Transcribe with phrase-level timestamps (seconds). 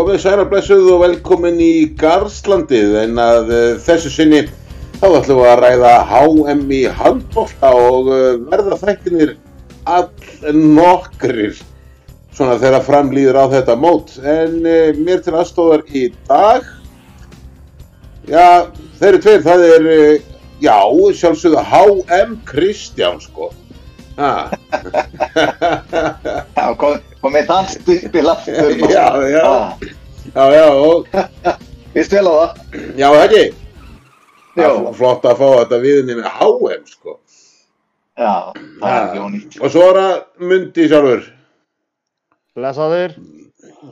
[0.00, 2.94] Komið særa blessuð og velkomin í Garðslandið.
[3.02, 4.38] En að uh, þessu sinni
[4.94, 9.34] þá ætlum við að ræða HM í handbólta og uh, verða þættinir
[9.84, 10.08] all
[10.56, 11.60] nokkrir
[12.32, 14.16] svona þegar framlýður á þetta mót.
[14.24, 16.64] En uh, mér til aðstóðar í dag
[18.24, 18.72] já,
[19.02, 19.88] þeir eru tveir, það er
[20.64, 20.78] já,
[21.20, 23.52] sjálfsögðu HM Kristján sko.
[24.20, 24.50] Ha.
[26.56, 28.76] Já, kom, komið þann stupil aftur.
[28.90, 29.99] já, já
[30.34, 31.06] já, já, og
[31.94, 32.62] Við spila það.
[32.98, 33.44] já, það ekki
[34.60, 37.12] Já, er flott að fá þetta viðinni með HM sko.
[38.18, 38.32] já,
[38.80, 39.58] það er ekki ónýtt.
[39.62, 41.22] Og svo er það Mundi sjálfur.
[42.60, 43.14] Lesaður.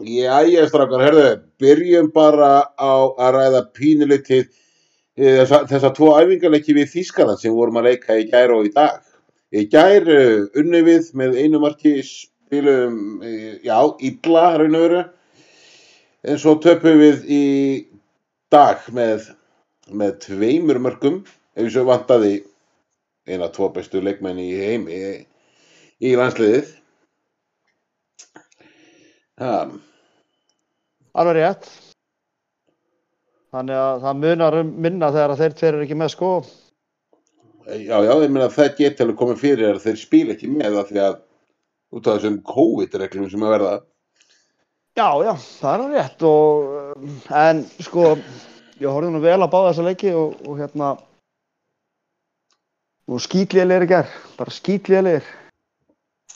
[0.05, 1.27] Jæja, strákar, herðu,
[1.63, 4.49] byrjum bara á að ræða pínulitið
[5.19, 8.99] þessa, þessa tvo æfingarleiki við Þískaland sem vorum að leika í gær og í dag.
[9.55, 13.79] Í gær uh, unni við með einu marki spilum, uh, já,
[14.11, 15.05] illa raun og veru.
[16.29, 17.45] En svo töpum við í
[18.53, 19.31] dag með,
[19.89, 21.23] með tveimur mörgum,
[21.57, 22.35] ef við svo vantaði
[23.29, 24.99] eina tvo bestu leikmenn í heimi
[26.05, 26.75] í landsliðið.
[29.39, 29.77] Það,
[31.19, 31.69] Alveg rétt.
[33.55, 36.33] Þannig að það munar um minna þegar þeir tveir eru ekki með sko.
[37.69, 41.01] Já, já, ég meina það alveg komið fyrir að þeir spila ekki með það því
[41.05, 41.17] að
[41.99, 43.73] út af þessum COVID-reglum sem að verða.
[44.99, 48.07] Já, já, það er alveg rétt og en sko,
[48.83, 50.89] ég horfði nú vel að báða þessa leiki og, og hérna
[53.07, 55.29] og skýtlélegir í gerð, bara skýtlélegir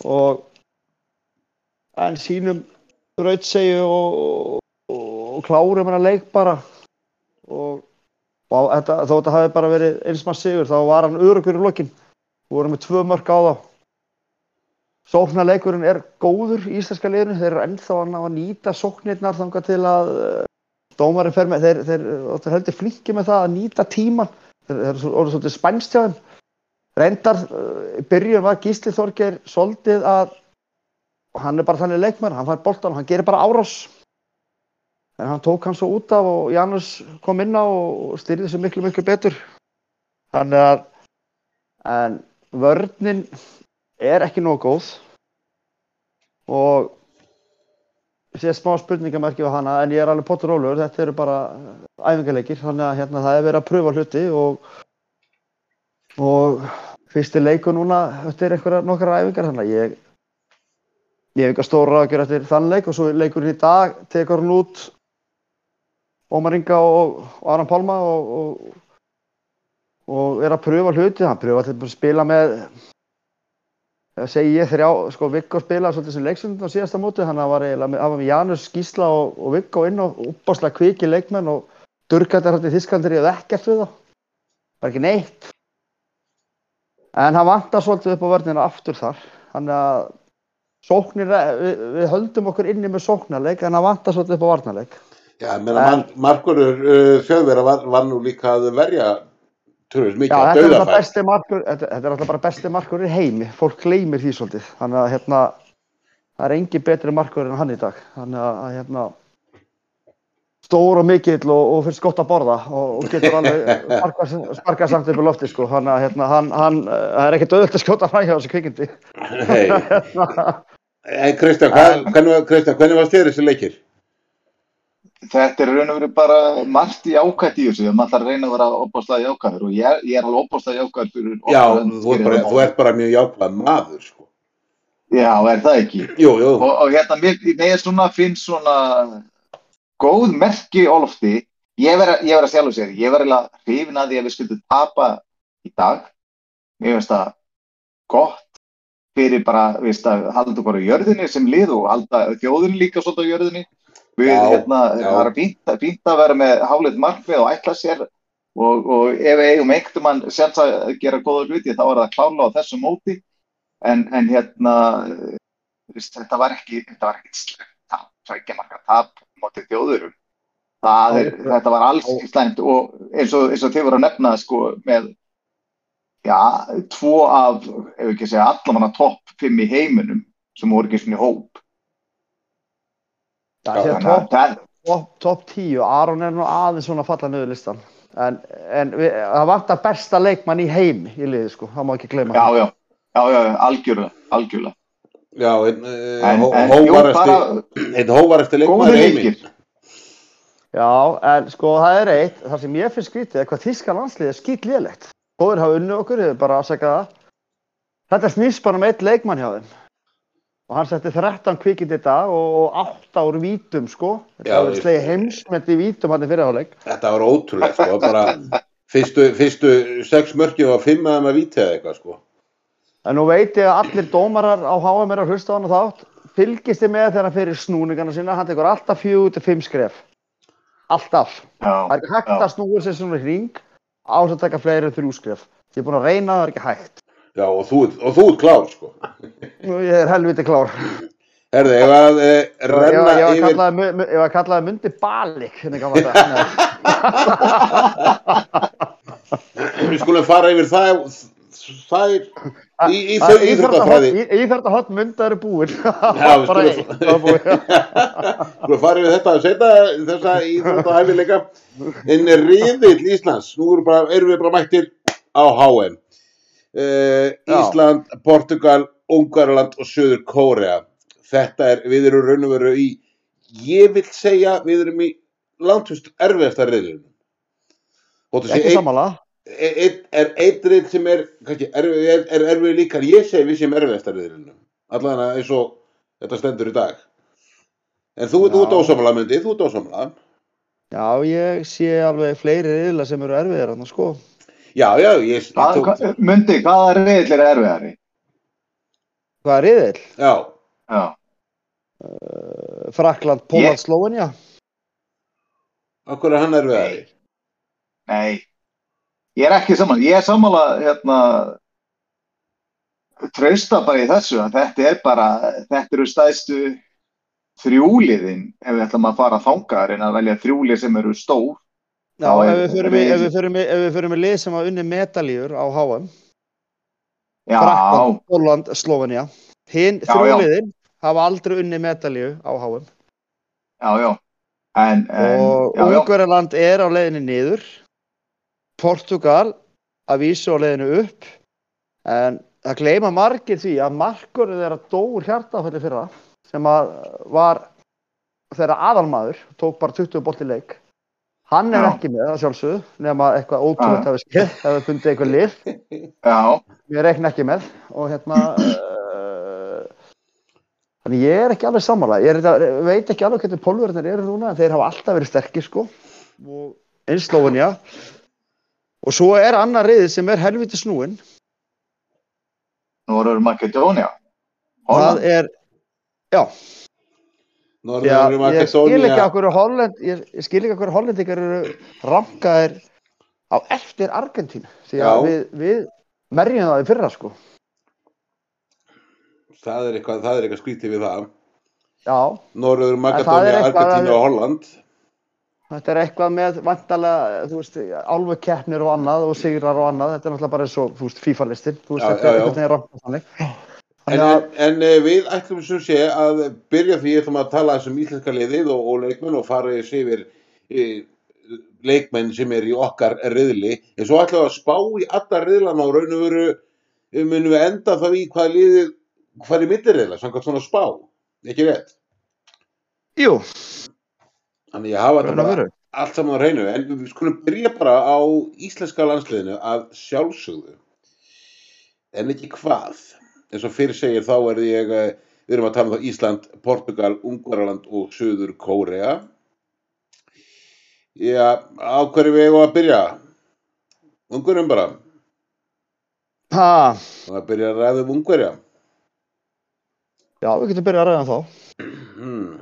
[0.07, 0.45] og
[2.07, 2.63] en sínum
[3.19, 4.15] rautsegu og,
[4.95, 5.03] og,
[5.41, 6.55] og klárum hann að leik bara.
[7.51, 7.83] Og,
[8.55, 11.91] og þetta, hafi bara verið eins maður sigur þá var hann örugur í lokin.
[12.47, 13.72] Við vorum með tvö mörg á þá
[15.11, 20.13] sóknarleikurinn er góður í íslenska liðinu, þeir eru ennþá að nýta sóknirnar þangað til að
[20.13, 20.45] uh,
[21.01, 22.05] dómarinn fer með, þeir, þeir,
[22.45, 24.31] þeir heldur flinki með það að nýta tíman
[24.69, 26.15] þeir, eru svolítið spænstjáðum
[27.01, 30.37] reyndar, uh, í byrjun var Gísli Þorgeir svolítið að
[31.43, 33.89] hann er bara þannig leikmar, hann fær boltan og hann gerir bara árás.
[35.21, 38.61] En hann tók hann svo út af og Janus kom inn á og styrði þessu
[38.61, 39.37] miklu miklu betur.
[40.33, 40.85] Þannig að
[41.89, 42.19] en
[42.53, 43.25] vörninn
[44.03, 44.91] er ekki nógu góð.
[46.53, 46.91] Og
[48.41, 51.37] sé smá spurningamarki á hana en ég er alveg pottur ólur, þetta eru bara
[52.01, 54.73] æfingarleikir, þannig að hérna, það er verið að pröfa hluti og
[56.21, 56.65] og
[57.13, 59.95] fyrsti leiku núna eftir einhverja nokkara æfingar þannig að ég
[61.37, 64.43] ég hef ekki að stóra gera eftir þann leik og svo leikurinn í dag tekur
[64.43, 64.83] hann út
[66.33, 68.77] Ómar Inga og, og Aron Pálma og, og,
[70.09, 71.27] og er að pröfa hluti.
[71.29, 72.55] Hann pröfa til að spila með
[74.19, 77.65] það segi ég þrjá sko Viggo spilaði svolítið sem leiksundin á síðasta móti hann var
[77.65, 81.51] eiginlega með, hann var með Janus Gísla og, og Viggo inn og uppáslega kviki leikmenn
[81.53, 81.69] og
[82.13, 83.87] durgættar í Þískandir ég hef ekkert við þá.
[84.83, 85.53] Bara ekki neitt.
[87.13, 89.25] En hann vantar svolítið upp á vörnina aftur þar.
[89.53, 90.05] Þannig að
[90.83, 94.97] sóknir, við, við höldum okkur inni með sóknarleik en hann vantar svolítið upp á varnarleik.
[95.43, 99.07] Já, ég meina, en, Markurur uh, þjóðverða var, var nú líka að verja
[99.93, 100.93] Já, mikið að dauðafæð.
[100.97, 104.71] besti markur, þetta, þetta er alltaf bara besti markur í heimi, fólk gleymir því svolítið,
[104.79, 105.41] þannig að hérna,
[106.37, 109.05] það er engin betri markur en hann í dag, þannig að hérna,
[110.73, 113.59] stór og mikill og, og finnst gott að borða og, og getur alveg
[114.61, 117.81] sparka samt upp í lofti sko, þannig að hérna, hann, hann, það er ekkert auðvitað
[117.81, 118.89] að skjóta fræ hjá þessu kvikindi.
[121.41, 121.73] Kristján,
[122.15, 123.73] hvernig, varst þér þessi leikir?
[125.31, 127.93] Þetta er raun og veru bara margt í ákvæmt í þessu.
[127.95, 131.13] Maður þarf að reyna að vera opbáslega jákvæður og ég, ég er alveg opbáslega jákvæður
[131.15, 134.27] fyrir Já, okkar hönd þú ert bara, mjög jákvæð maður, sko.
[135.13, 136.01] Já, er það ekki?
[136.19, 138.77] Jú, jú, Og, og hérna, mér, mér svona finnst svona
[140.03, 141.35] góð merki á lofti.
[141.79, 145.21] Ég verð að- sjálf sér, ég verð að hrifin að því að við skyldum tapa
[145.65, 146.09] í dag.
[146.81, 147.33] Mér finnst það
[148.09, 148.49] gott
[149.15, 153.33] fyrir bara, veist að halda bara jörðinni sem lið og halda þjóðinni líka svolítið á
[153.33, 153.65] jörðinni.
[154.21, 155.07] Við, Já, hérna, já.
[155.09, 159.39] það er fínt, fínt að vera með háleit markmið og ætla sér og, og ef
[159.41, 162.81] við eigum einhvern mann sjans að gera góða hluti þá er það klála á þessu
[162.83, 163.17] móti.
[163.83, 164.75] En, en hérna
[165.97, 170.15] þetta var ekki þetta var ekki slæmt tap, tveggja marka tap mótið þjóðurum
[170.83, 174.05] það er, þetta var alls ekki slæmt og eins og, eins og þið voru að
[174.07, 175.11] nefna sko með
[176.27, 176.39] já,
[176.95, 177.67] tvo af,
[177.99, 180.23] ef ekki að segja allamanna topp fimm í heiminum
[180.59, 181.62] sem voru ekki svona í hóp
[183.67, 184.57] Það sé að topp það-
[184.87, 187.79] top, top 10, Aron er nú aðeins svona að falla niður listan.
[188.19, 188.39] En,
[188.71, 192.35] en við, það vantar besta leikmann í heimi í liði sko, það má ekki gleyma
[192.35, 192.67] já, já,
[193.17, 194.75] já, já, algjörlega, algjörlega.
[195.41, 199.23] Já, einn en, hó, en jú, bara hóvarasti, einn hóvarasti leikmaður góður í heimi.
[199.23, 199.49] leikir.
[200.73, 200.91] Já,
[201.37, 204.37] en sko það er eitt, það sem ég finnst skrítið er hvað þíska landslið er
[204.39, 205.09] skýt lélegt.
[205.41, 207.17] Góður hafa unni okkur, ég hef bara afsakað það.
[208.13, 209.71] Þetta snýst bara um eitt leikmann hjá þeim.
[210.73, 214.15] Og hann setti 13 kvikind í dag og 8 úr vítum sko.
[214.41, 216.71] Þetta var slegið heimsmynd í vítum hann í fyrirháleik.
[216.87, 218.23] Þetta var ótrúlegt sko, bara
[218.95, 219.73] fyrstu, fyrstu
[220.09, 222.17] sex mörki og fimm að maður vítið eða eitthvað sko.
[223.05, 225.75] En nú veit ég að allir dómarar á HM er að hlusta á hann og
[225.75, 226.09] þátt.
[226.41, 230.01] Fylgist þið með þegar hann fyrir snúningana sína, hann tekur alltaf fjögur til fimm skref.
[230.89, 231.43] Alltaf.
[231.61, 233.61] Það er ekki hægt að snúa sér svona hring
[234.09, 235.45] á þess að taka fleiri en þrjú skref.
[235.77, 237.02] Ég er búin að reyna, það er ekki hægt.
[237.33, 238.91] Já, og þú, og þú ert klár sko.
[239.65, 240.69] Ég er helviti klár.
[241.53, 243.45] Herði, ef að e, Ég renna var- ég var yfir...
[243.47, 246.43] kallaði mu- mu- ég var kallaði mundi balik gamla þetta.
[249.93, 251.01] Við skulum fara yfir það,
[251.89, 252.23] það er
[252.93, 254.11] í, í þau íþróttafræði.
[254.43, 255.73] Íþjóttahott munda eru búin.
[255.73, 257.41] Já, við Bara skulum- eitt, það var búið.
[258.63, 259.71] Skulum fara yfir þetta að setja
[260.13, 261.37] þessa íþróttahæfileika.
[262.17, 264.85] En riðill Íslands, nú erum, bara, erum við bara mættir
[265.37, 265.95] á HM.
[267.47, 267.59] Já.
[267.61, 270.79] Ísland, Portugal, Ungarland og Söður Kórea.
[271.33, 272.87] Þetta er, við erum raun og veru í,
[273.65, 275.11] ég vil segja, við erum í
[275.63, 276.67] langtust erfiðasta
[278.49, 279.19] sé Ekki sammála.
[279.47, 283.45] einn- er einn reynd sem er, kannski, erfið, er, er erfið líka en ég segi
[283.49, 284.55] við sem erfiðastar riðlunum
[284.89, 285.75] allan eins og
[286.23, 286.97] þetta stendur í dag
[288.17, 288.79] en þú, ert Já.
[288.81, 290.13] ósamlega myndi, þú ert ósamlega
[290.93, 294.11] Já, ég sé alveg fleiri riðla sem eru erfiðir hann, sko.
[294.77, 297.93] Já, já, ég, Hvað, þú, hvað, Mundi, hvaða reyðil er erfiðari?
[299.43, 300.01] Hvað er riðil?
[300.19, 300.33] já,
[300.93, 301.03] Já,
[302.93, 304.33] Frakland, Póland, Slóvenja.
[306.11, 307.05] okkur er hann erfiðari
[308.11, 308.43] nei,
[309.39, 311.19] ég er ekki saman, ég er sammála, hérna,
[313.37, 315.27] trausta bara í þessu, að þetta er bara,
[315.71, 316.59] þetta eru stæðstu
[317.63, 321.55] þrjúliðin, ef við ætlum að fara að þanga, reyna að velja þrjúlið sem eru stór.
[322.23, 322.75] Já, ef við
[323.35, 326.05] förum í- í- förum í lið sem að unni medaljur á HM.
[327.51, 329.25] Já, Frakland, Póland, Slóvenja.
[329.73, 330.69] Hinn þrjúliðin
[331.03, 332.85] hafa aldrei unni medalju á HM.
[333.83, 334.11] já, já,
[334.79, 337.63] en, en og Ungverjaland er á leiðinni niður.
[338.81, 339.55] Portugal
[340.11, 341.27] að vísu á leiðinni upp.
[342.07, 346.05] En það gleyma margir því að markur þeirra dóur hjartafælli fyrra
[346.51, 346.89] sem að
[347.35, 347.65] var
[348.55, 350.79] þeirra aðalmaður, tók bara 20 bolt í leik
[351.53, 351.89] hann er Já.
[351.93, 355.57] ekki með að sjálfsögðu nema eitthvað ótrúlega hafi skeið ef það fundið eitthvað lið.
[356.25, 356.39] Já,
[356.97, 359.83] ég reikna ekki með og hérna uh,
[361.05, 362.21] þannig ég er ekki alveg sammála.
[362.25, 365.31] Ég er, þetta- veit ekki alveg hvernig pólverðinir eru núna en þeir hafa alltaf verið
[365.33, 365.87] sterkir sko.
[366.43, 366.73] Og
[367.11, 367.73] eins Slóvenja
[369.03, 371.17] og svo er annar riðið sem er helviti snúin
[373.11, 374.09] nú við Makedónia.
[374.89, 375.49] það er,
[376.33, 376.43] já,
[377.83, 381.73] Norður ég skil ekki Makedónia okkur Holland, ég, skil ekki okkur Hollendingar eru
[382.07, 382.77] rankaðir
[383.51, 385.81] á eftir Argentínu því að við, við
[386.39, 387.33] merjum það í fyrra sko
[389.63, 391.27] það er eitthvað, það er eitthvað skrítið við það
[392.07, 392.21] já,
[392.67, 394.71] Norður er Makedónia, eitthvað að- og Holland
[395.73, 397.77] Þetta er eitthvað með vantalega, þú veist,
[398.13, 400.11] álfukeppnir og annað og sigrar og annað.
[400.19, 401.79] Þetta er náttúrulega bara eins og, þú veist, FIFA-listin.
[401.87, 402.43] Þú veist, Já, þetta já, er já.
[402.43, 403.23] einhvern veginn rangt þannig.
[404.11, 406.41] En, að, en eh, við ætlum sem sé að
[406.73, 410.25] byrja því að tala þessum íslenska liðið og, og leikmenn og fara þessi yfir
[410.67, 410.87] e,
[411.87, 413.77] leikmenn sem er í okkar riðli.
[413.95, 417.55] En svo ætlum við að spá í alla riðlana og raun og veru eh, munum
[417.55, 418.91] við enda þá í hvað liðið
[419.47, 420.83] hvað er mittirriðla, samkvæmt svona spá?
[421.49, 421.95] Ekki rétt,
[423.19, 423.39] jú,
[424.71, 428.21] þannig ég hafa þetta allt saman á reynu en við skulum byrja bara á
[428.63, 430.77] íslenska landsliðinu að sjálfsögðu.
[432.17, 433.01] En ekki hvað
[433.53, 435.13] eins og fyrir segir þá er ég eh,
[435.47, 439.21] við erum að tala um það Ísland, Portugal, Ungvaraland og Suður Kórea.
[441.19, 443.01] Já, á hverju við eigum að byrja?
[444.33, 444.87] Ungverjum bara.
[446.57, 446.97] Ha,
[447.29, 448.53] og að byrja að ræða um Ungverja?
[450.43, 451.85] Já, við getum byrjað að ræða um þá.
[452.23, 452.53] hmm.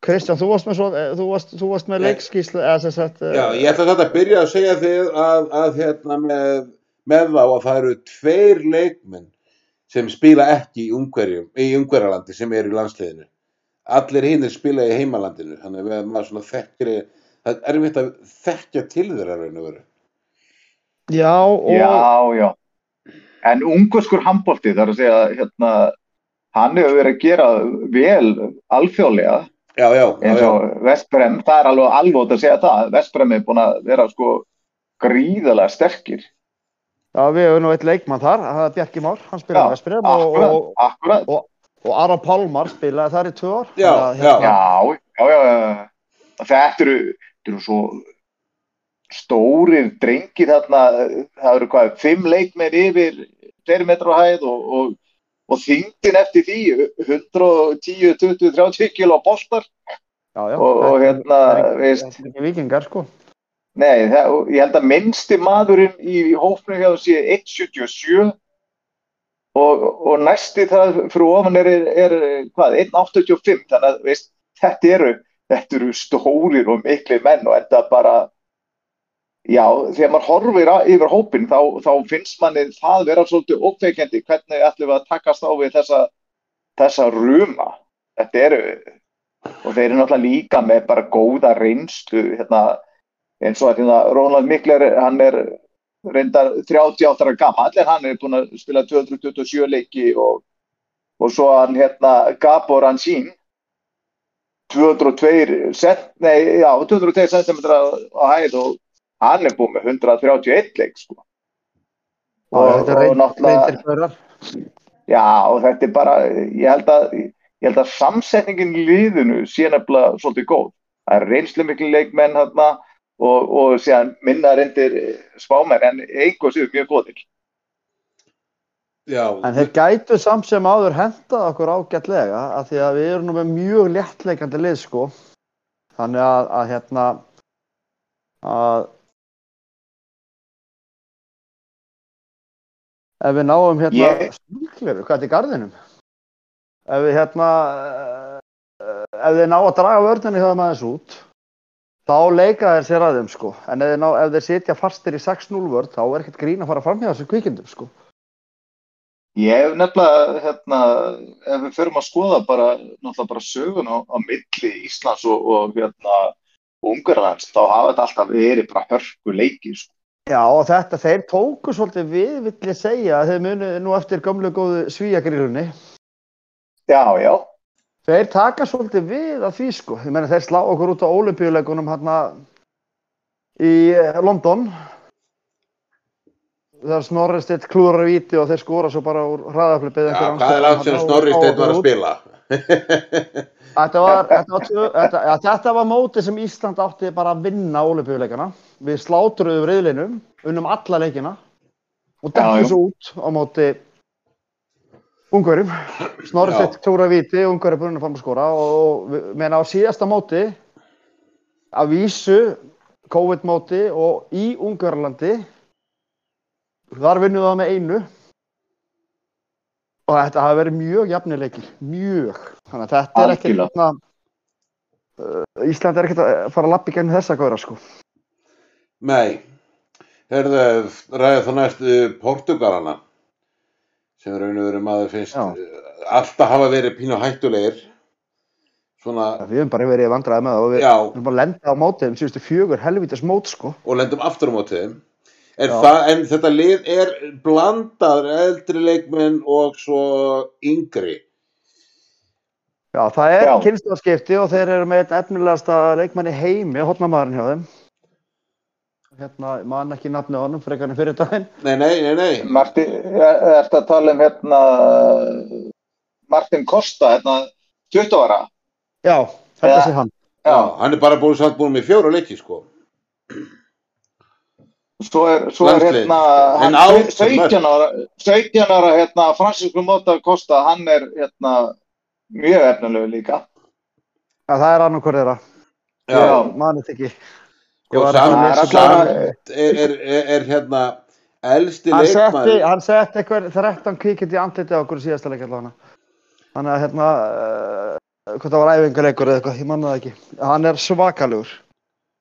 [0.00, 3.18] Kristján, þú varst með, svo, eh, þú varst, þú varst með leikskíslu, eða sem sagt,
[3.20, 6.62] eh, já, ég ætla þetta að byrja að segja þið að, að hérna með,
[7.12, 9.28] með þá að það eru tveir leikmenn
[9.90, 13.26] sem spila ekki í Ungverjum í Ungverjalandi sem eru í landsliðinu.
[13.90, 16.90] Allir hinnir spila í heimalandinu þannig að maður svona þekkir
[17.44, 18.10] það er erfitt að
[18.44, 19.80] þekkja til þeirra raun og veru.
[21.10, 22.48] Já, og, já, já.
[23.50, 25.70] En ungverskur handbólti, þar að segja, hérna,
[26.54, 27.46] hann hefur verið að gera
[27.94, 29.38] vel alþjóðlega,
[29.80, 33.46] já, já, já, eins og Vestbrem, það er alveg alvot að segja það, Vestbrem er
[33.46, 34.34] búin að vera sko
[35.00, 36.26] gríðalega sterkir.
[37.16, 40.22] Já, við hefum nú eitt leikmann þar, það er Bjarki Már, hann spilaði Vestbrem og,
[40.22, 41.32] akkurat, og, akkurat.
[41.86, 43.74] og Aron Pálmar spilaði þar í tvö ár.
[43.80, 44.54] Já, Þannig að, já.
[45.20, 46.46] Já, já, já, já.
[46.52, 47.80] þetta eru, þetta eru svo
[49.10, 50.82] stórir drengir þarna,
[51.40, 53.22] það eru hvað, fimm leikmenn yfir
[53.68, 54.92] 2 metra á hæð og, og,
[55.50, 56.60] og þyngdin eftir því
[57.08, 60.56] 110, 20, 30 kilo já.
[60.56, 61.40] og, og hérna,
[61.80, 63.04] veist, er vikingar, sko.
[63.78, 68.30] Nei, það, ég held að minnsti maðurinn í hófnum hjá þessi 177
[69.58, 72.14] og, og næsti það fyrir ofan er, er, er
[72.54, 75.14] hvað, 185 þannig að veist, þetta eru
[75.50, 78.14] þetta eru stórir og mikli menn og þetta bara
[79.48, 79.64] já,
[79.96, 84.92] þegar maður horfir yfir hópin þá, þá finnst manni það vera svolítið ókveikjandi hvernig ætlum
[84.92, 86.00] við að takast á við þessa,
[86.78, 87.70] þessa ruma
[88.20, 88.62] þetta eru
[89.64, 92.62] og þeir eru náttúrulega líka með bara góða reynslu hérna,
[93.44, 95.36] eins og að Ronald Mikler hann er
[96.04, 100.42] reyndar 38 ára gammal en hann er búinn að spila 227 leiki og,
[101.20, 103.30] og svo hann hérna Gabor Ansín
[104.72, 108.76] 202 set, nei, já, 202 cm á hæð og
[109.24, 111.16] hann er búinn með 131 leik sko.
[112.50, 114.14] Já, þetta er reynd- náttúrulega reyndir börjar.
[115.10, 116.14] Já, og þetta er bara,
[116.54, 120.70] ég held að, ég held að samsetningin í liðinu sé nefnilega svolítið góð.
[121.10, 122.68] Það er reynslu miklu leikmenn hérna
[123.20, 124.96] og, og síðan minna reyndir
[125.40, 127.20] spámenn en einhver séu mjög góðir.
[129.10, 133.26] Já, En þeir gætu samt sem áður hendað okkur ágætlega af því að við erum
[133.26, 135.08] nú með mjög léttleikandi lið sko.
[135.98, 137.06] Þannig að, að hérna
[138.50, 138.86] að
[143.28, 144.36] ef við náum hérna ég...
[144.38, 145.72] snúkleru, hvað er þetta í garðinum?
[146.90, 147.48] Ef við hérna
[148.80, 151.18] uh, ef þið ná að draga vörðinni hjá þeim aðeins út
[152.10, 153.54] þá leika þeir sér að þeim sko.
[153.70, 156.64] En ef þeir, ná, ef þeir sitja fastir í 6-0 vörð þá er ekkert grín
[156.64, 157.86] að fara fram hjá þessu kvikindum sko.
[159.38, 160.80] Ég hef nefnilega, hérna,
[161.46, 162.66] ef við förum að skoða bara,
[162.98, 166.16] náttúrulega bara sögun á, á milli Íslands og, og hérna,
[166.82, 169.78] Ungarlands, þá hafa þetta alltaf verið bara hörku leikir.
[169.78, 169.94] Sko.
[170.30, 174.50] Já og þetta, þeir tóku svolítið við, vill ég segja, þeir munu nú eftir gömlu
[174.56, 175.68] góðu svíjagrílunni.
[176.90, 177.34] Já, já,
[178.10, 179.96] Þeir taka svolítið við að því sko.
[180.02, 182.14] Ég meina þeir slá okkur út á olimpíuleikunum hérna
[183.62, 184.64] í eh, London.
[186.80, 190.08] Þegar Snorri Steinn klúrar í víti og þeir skora svo bara úr hraðaflipið.
[190.10, 192.12] já hvað er langt sem Snorri Steinn var að spila?
[193.70, 197.84] Þetta var, þetta, var þetta, ja, þetta var mótið sem Ísland átti bara að vinna
[197.86, 198.48] olimpíuleikana.
[198.82, 200.16] Við slátruðum riðlinum,
[200.50, 201.36] unnum alla leikina
[202.26, 202.34] og
[202.66, 203.68] svo út á móti
[205.32, 205.70] ungverjum.
[206.28, 206.58] Snorri Já.
[206.64, 210.44] sett klúra viti, ungverjum búin að fara að skora og meina á síðasta móti
[211.70, 212.40] að vísu
[213.10, 215.34] COVID móti og í Ungverjalandi
[217.00, 217.98] þar vinnum það með einu
[220.10, 222.38] og þetta hafi verið mjög jafnileikir, mjög
[222.70, 223.88] þannig að þetta er ekki Algjörlega.
[225.22, 227.78] uh, Ísland er ekkert að fara að lappa í gennum þessa góðra sko
[229.10, 229.40] Nei,
[230.30, 230.64] herðu,
[231.14, 232.98] ræðið þá næst uh, Portugalana
[234.20, 235.46] sem raun og veru maður finnst Já.
[235.50, 237.78] uh, alltaf hafa verið pínu hættulegir.
[239.00, 242.10] Svona, við höfum bara verið vandræði með það og við, höfum bara lendað á mótið
[242.10, 243.72] um síðustu fjögur helvítis mót sko.
[243.88, 244.98] Og lendum aftur á móti þeim.
[245.60, 245.72] En,
[246.12, 247.10] en þetta lið er
[247.44, 250.04] blandað eldri leikmenn og svo
[250.64, 251.18] yngri.
[252.96, 253.54] Já, það er Já.
[253.64, 257.68] kynstafskipti og þeir eru með efnilegasta leikmann í heimi, hotnamaðurinn hjá þeim
[259.20, 262.84] hérna, man ekki nafni á honum frekar en fyrir daginn Nei, nei, nei, nei Marti,
[262.84, 264.60] er þetta að tala um hérna
[266.30, 267.36] Martin Costa, hérna
[267.94, 268.40] 20 ára?
[269.06, 269.16] Já,
[269.60, 269.84] þetta Já.
[269.84, 272.64] sé hann Já, hann er bara búin, samt búin með fjóra leiki sko
[275.00, 276.18] Svo er, svo er hérna
[276.60, 277.86] hann, átján 17 ára,
[278.20, 281.52] 17 ára hérna, Francisco Mota Costa, hann er hérna
[282.28, 283.38] mjög efnilegu líka.
[284.44, 285.40] Já, það er
[286.10, 286.52] Já.
[286.58, 287.08] manið ekki
[287.90, 290.82] samt, samt er, er, er, er hérna
[291.42, 295.42] elsti hann setti, leikmaður hann setti eitthvað 13 kvíkindi í andliti á okkur síðasta leik
[295.46, 295.72] allavega.
[296.54, 297.96] Þannig að hérna uh,
[298.36, 300.12] hvað það var æfingarleikur eða eitthvað, ég manna það ekki.
[300.42, 301.50] Hann er svakalugur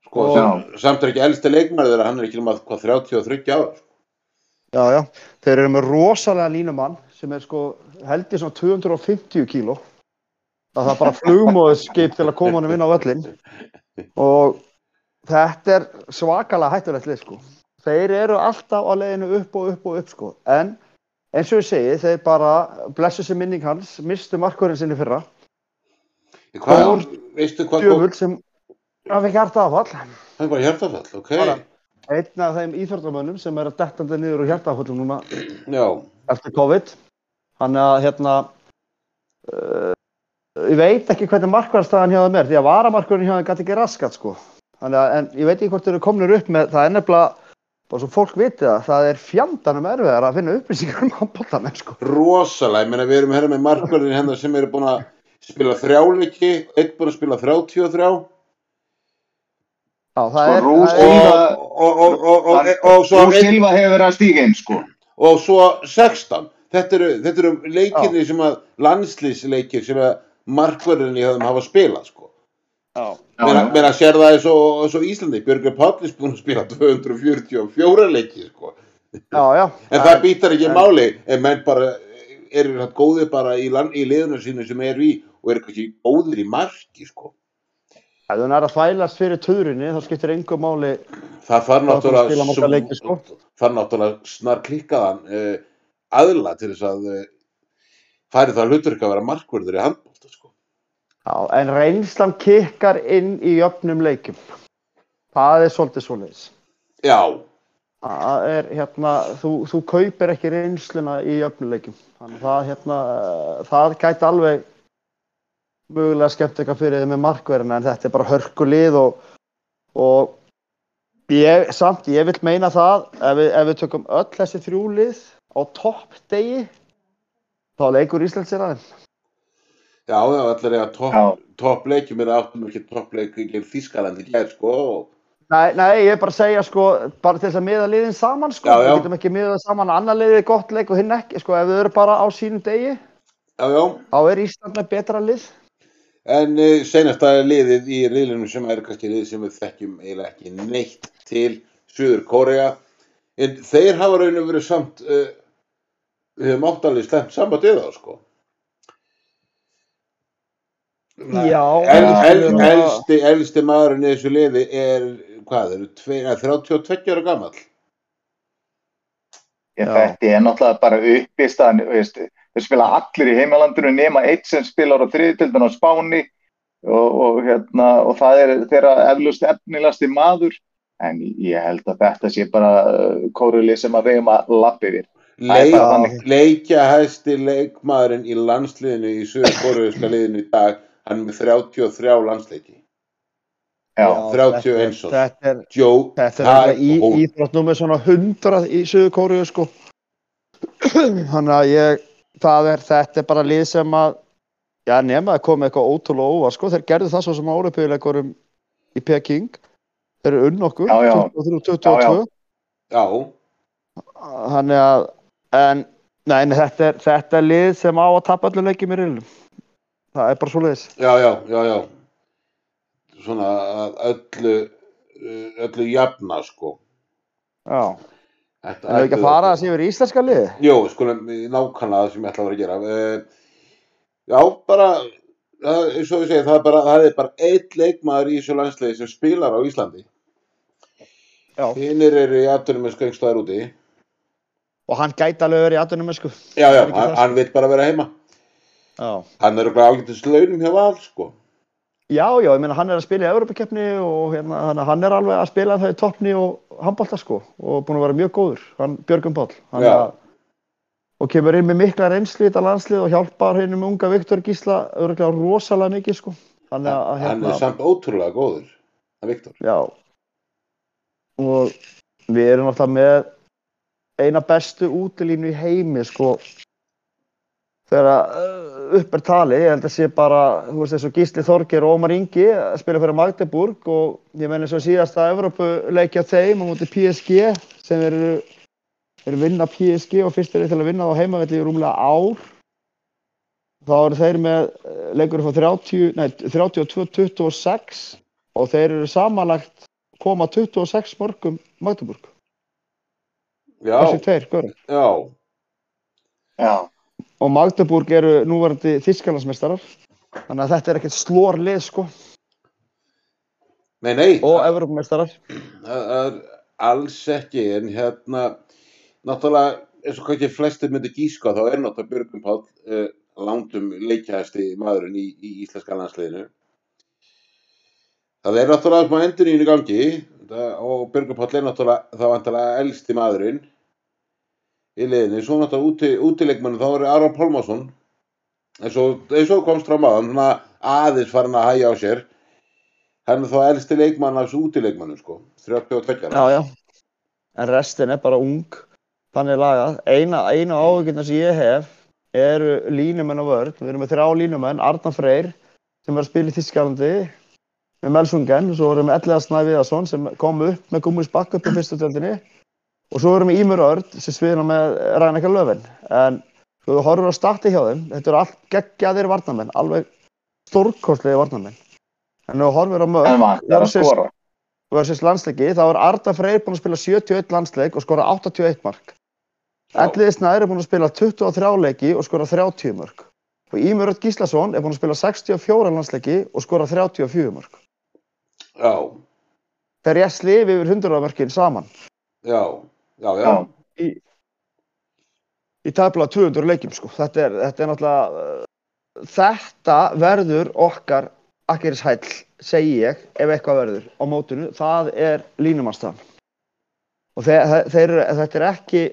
[0.07, 2.87] sko, og- sem, samt er ekki elsti leikmaður þeirra, hann er ekki um að hvað
[2.87, 3.69] 33 ára
[4.69, 4.99] já, já,
[5.43, 7.61] þeir eru með rosalega línumann sem er sko
[8.07, 9.75] held ég svona 250 kíló.
[10.77, 13.23] Það er bara flugmóðskip til að koma hann inn á völlin
[14.29, 14.59] og
[15.27, 17.39] þetta er svakalega hættulegt lið sko.
[17.83, 20.31] Þeir eru alltaf á leiðinu upp og upp og upp sko.
[20.47, 20.75] En
[21.33, 22.53] eins og ég segi þeir bara
[22.95, 25.23] blessu sér minning hans mistu markurinn sinni fyrra.
[26.59, 27.05] Hvað,
[27.37, 28.39] veistu hvað djöfull sem
[29.09, 29.85] hann fikk hjartaafall
[30.39, 31.29] það er bara hjartafall, ok.
[31.37, 31.57] Bara.
[32.09, 35.85] einn af þeim íþróttamönnum sem er að dettandi niður úr hjartaafallum núna já,
[36.31, 36.93] eftir COVID.
[37.59, 38.35] Hann er að hérna
[39.51, 39.91] uh,
[40.69, 43.77] ég veit ekki hvernig markvarðstæðan hjá þeim er, því að varamarkurinn hjá þeim gæti ekki
[43.77, 44.33] raskat, sko.
[44.79, 47.53] Þannig að, en ég veit ekki hvort þeir eru komnir upp með, það er nefnilega,
[47.89, 51.95] bara svo fólk viti það, það er fjandanum erfiðar að finna upplýsingar um handbóltamenn, sko.
[52.05, 55.01] rosalega, ég meina við erum hérna með markverðin hérna sem eru búin að
[55.49, 58.11] spila þrjáleiki, einn búin að spila 33
[60.19, 64.05] Já, það Sko, er, það er, og, og, og, og, og, og, Silva hefur verið
[64.07, 64.79] að stíga inn sko.
[65.29, 70.17] og svo 16 þetta eru, þetta eru leikinni sem að landslýsleikir sem að
[70.59, 72.18] markverðin í höfum hafa spilað sko.
[72.97, 78.73] Mér að- sér það eins og, Íslandi Björgur Pállis búin að spila 244 leiki sko.
[79.13, 79.71] já, já.
[79.91, 81.95] en það býtar ekki en- máli en menn bara
[82.51, 85.93] eru það góðir bara í, land, í liðunum sínu sem eru í og eru kannski
[86.03, 87.33] góðir í marki sko.
[88.29, 90.97] Ef þú nær að þvælast fyrir töðrunni, þá skiptir engu máli
[91.47, 93.19] það þarf náttúrulega sko.
[93.57, 95.57] þarf náttúrulega snar klikkaðan uh,
[96.11, 97.23] aðla til þess að uh,
[98.33, 100.08] færi það hlutverk að vera markverður í handbólta sko.
[101.29, 104.37] Já, en reynslan kikkar inn í jöfnum leikjum.
[105.37, 106.49] Það er svolítið svoleiðis.
[107.05, 107.21] já,
[107.99, 109.09] Það er hérna,
[109.41, 111.95] þú, þú kaupir ekki reynsluna í jöfnum leikjum.
[112.17, 112.99] Þannig það hérna,
[113.67, 114.63] það gæti alveg
[115.93, 119.19] mögulega skemmt eitthvað fyrir þið með markverðina en þetta er bara hörkulið og,
[119.99, 125.21] og ég, samt, ég vil meina það ef við, ef við tökum öll þessi þrjúlið
[125.53, 126.63] á topp degi
[127.79, 128.98] þá leikur Ísland sér aðeins.
[130.09, 131.23] Já, já, allir er að topp Já.
[131.61, 135.07] top leikjum er áttum ekki toppleik gegn Þískalandi gær sko og
[135.49, 136.83] Nei, nei, ég er bara að segja sko,
[137.25, 138.89] bara til þess að miða liðin saman sko, Já, já.
[138.91, 141.79] við getum ekki miðað saman annar liðið gott leik og hinn ekki, sko, ef við
[141.81, 142.91] erum bara á sínum degi,
[143.57, 143.81] já,
[144.13, 145.47] þá er Ísland með betra lið.
[146.29, 150.53] en uh, senasta liðið í riðlunum sem er kannski lið sem við þekkjum eiginlega ekki
[150.69, 151.49] neitt til
[151.89, 152.69] Suður Kórea
[153.41, 155.31] en þeir hafa raun og verið samt uh,
[156.37, 158.19] við höfum áttalið slemt samband við þá sko
[162.69, 165.07] elsti, elsti maðurinn í þessu liði er
[165.49, 165.75] hvað,
[166.07, 167.57] eh, 32 ára gamall.
[169.79, 169.93] Ég, Já.
[169.95, 172.17] þetta er náttúrulega bara uppistaðan, veist,
[172.53, 176.23] þeir spila allir í heimalandinu nema eitt sem spilar á þriðildin á Spáni
[176.83, 180.57] og, og, hérna, og það er þeirra eflust efnilasti maður
[180.99, 185.07] en ég held að þetta sé bara uh, kóruli sem að vegum að lappi er
[185.39, 191.39] Leik, leikja hæsti leikmaðurinn í landsliðinu í sögur kóruðuska liðinu í dag hann er með
[191.41, 192.75] 33 landsleiki
[193.99, 195.09] Já, Já, 31 svo.
[195.11, 199.47] Þetta er, Joe þetta er Thai þetta í, Hol- íþróttnúmer svona 100 í Suður Kóriðu,
[199.49, 199.65] sko.
[201.33, 202.05] Þannig að ég,
[202.39, 204.15] það er, þetta er bara lið sem að,
[204.87, 208.31] já, nema að koma eitthvað ótrúlega óvar, sko, þeir gerðu það svo sem árepöðuleikurum
[208.95, 209.49] í Peking,
[210.23, 211.15] þeir eru unn okkur, Já, já.
[211.35, 212.23] 23-22.
[212.95, 213.03] já,
[214.19, 215.05] Þannig að,
[215.59, 215.83] en,
[216.29, 219.27] nei, nei, þetta er, þetta er lið sem á að tapa öllu leikjum í riðlum.
[220.15, 220.83] Það er bara svo leiðis.
[220.97, 221.77] já, já, já, já
[223.19, 223.49] svona
[223.83, 226.77] að öllu uh, öllu jafna sko
[227.69, 227.83] Já.
[228.65, 230.45] Þetta hefur ekki að fara að sé yfir íslenska lið?
[230.63, 233.19] Jú, skulum nákvæmlega það sem ég ætla að vera að gera uh,
[234.29, 234.39] Já,
[234.71, 234.87] bara
[235.59, 238.97] eins og ég segi, það er bara, það er bara eitt leikmaður í þessu landsliði
[238.99, 240.05] sem spilar á Íslandi.
[241.75, 243.57] Hinnir eru í aðtunum með skengstæðar úti
[244.89, 246.31] Og hann gæti alveg verið í aðdunum, sko.
[246.57, 248.07] Já, já, er hann, hann vil bara vera heima.
[248.99, 251.31] Hann er okkur ágættis launum hjá val, sko.
[252.09, 255.13] Já, já, ég meina hann er að spila í Európa-keppni og hérna, að hann er
[255.13, 258.63] alveg að spila það í toppni og handbólta sko og búin að vera mjög góður,
[258.79, 259.53] hann Björgum Páll.
[259.75, 260.01] Hann að,
[261.21, 264.79] og kemur inn með mikla reynslu í þetta landslið og hjálpar hennum unga Viktor Gísla
[264.97, 266.33] örgulega rosalega mikið sko.
[266.73, 268.65] Þannig að Hann hérna, er samt ótrúlega góður
[269.21, 269.53] Hann Viktor.
[269.61, 269.77] Já,
[271.45, 271.77] og
[272.25, 273.29] við erum alltaf með
[274.17, 276.39] eina bestu útilínu í heimi sko.
[277.89, 281.85] Þegar uh, upp er tali, ég held að sé bara þú veist og Gísli Þorger
[281.85, 282.47] og Ómar Ingi
[282.81, 287.51] spila fyrir Magdeburg og ég menn eins og síðasta Evropuleikja þeim á móti PSG
[287.85, 288.39] sem eru
[289.27, 292.39] eru vinna PSG og fyrst er þeir til að vinna á heimavelli í rúmlega ár.
[293.87, 298.01] Þá eru þeir með eh, leikur frá 30, nei, 32-26
[298.59, 299.87] og þeir eru samanlagt
[300.19, 302.27] koma 26 mörgum Magdeburg,
[303.79, 305.05] Já, þessi tveir, görur já,
[306.59, 306.73] já,
[307.39, 309.83] og Magdeburg eru núverandi þískalansmestarar
[310.47, 312.05] þannig að þetta er ekkert slór lið sko.
[314.05, 314.31] Nei, nei.
[314.45, 316.41] Og Evropamestarar það er
[316.89, 318.43] alls ekki en hérna
[319.27, 324.73] náttúrulega eins og kannski flestir myndi gíska þá er náttúrulega Björgum Páll uh, langtum leikjæðasti
[324.79, 326.45] maðurinn í, í íslenska landsliðinu.
[328.43, 330.03] Það er náttúrulega smá endur í gangi.
[330.49, 333.61] Það, og Björgum Páll er náttúrulega þá vantarlega elsti maðurinn
[334.99, 337.87] í liðinu, svo náttúrulega úti, útileikmann þá er Aron Pálmarsson
[338.83, 340.33] eins og, eins og komst fram á hann,
[340.79, 342.25] aðeins farin að hæja á sér.
[343.29, 345.39] Hann er þá elsti leikmann af þessu útileikmannum, sko.
[345.65, 346.33] 32 ára.
[346.33, 347.01] Já, já.
[347.59, 348.77] En restin er bara ung,
[349.35, 349.99] þannig lagað.
[350.09, 351.89] Eina, eina áhugirna sem ég hef
[352.33, 353.81] eru línumenn á vörð.
[353.81, 355.51] Við erum með þrjá línumenn, Arnar Freyr,
[356.05, 357.11] sem var að spila í Þískalandi
[358.05, 358.71] með Melsungen.
[358.77, 361.99] Svo erum við Elliða Snæ Viðarsson sem kom upp með Gummis Bakk upp í fyrstu
[361.99, 362.37] tjöldinni.
[363.09, 365.79] Og svo erum við Ímur Örd sem sviðna með Rænekar Löfven.
[366.13, 366.41] En
[366.85, 370.05] svo þú horfur á starti hjá þeim, þetta eru allt geggjaðir varnamenn, alveg
[370.69, 371.77] stórkostlegi varnamenn.
[372.49, 374.29] En mörg, En vantar að skora.
[374.91, 379.13] versus landsleiki, þá er Arda Freyr búinn að spila 71 landsleik og skora 81 mark.
[379.93, 383.25] Elliði Snær er búinn að spila 23 leiki og skora 30 mark.
[383.73, 387.73] Og Ímur Rött Gíslason er búinn að spila 64 landsleiki og skora 34 mark.
[388.77, 388.93] Já,
[390.05, 391.85] Þeir ég slifi yfir 100 markin saman
[392.47, 392.61] já,
[393.19, 393.43] já, já.
[393.43, 393.55] Já.
[394.03, 394.07] í,
[395.87, 397.11] í tæplega 200 leikjum sko.
[397.15, 401.29] Þetta er, þetta er náttúrulega, uh, þetta verður okkar
[401.69, 406.25] akkerishæll, segi ég, ef eitthvað verður á mótinu, það er línumannstafn.
[407.37, 409.03] Og þeir, þeir, þetta er ekki,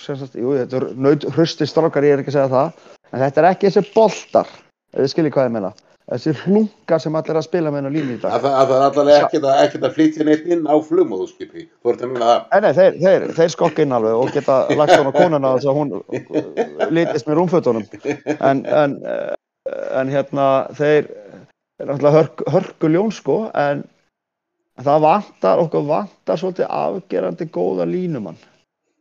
[0.00, 3.42] sagt, jú, þetta er naut hrusti strákar, ég er ekki að segja það, en þetta
[3.42, 4.50] er ekki þessi boltar,
[4.96, 5.72] þið skiljið hvað ég meina.
[6.10, 8.32] Þessi hlungar sem allir að spila með hennar línu í dag.
[8.34, 11.66] Að það, að það er allavega ekkert að, ekkert að flytja neitt inn á flugmóðuskipi.
[11.70, 12.40] Þú ert að minna það.
[12.64, 15.94] Nei, þeir, þeir, þeir skokka inn alveg og geta lagt á konuna þess að hún
[16.00, 17.86] uh, litist með rúmfötunum.
[18.34, 20.48] En, en, uh, en hérna,
[20.80, 23.86] þeir er náttúrulega hörk, hörkuljón sko, en
[24.82, 28.40] það vantar, okkur vantar svolítið afgerandi góða línumann.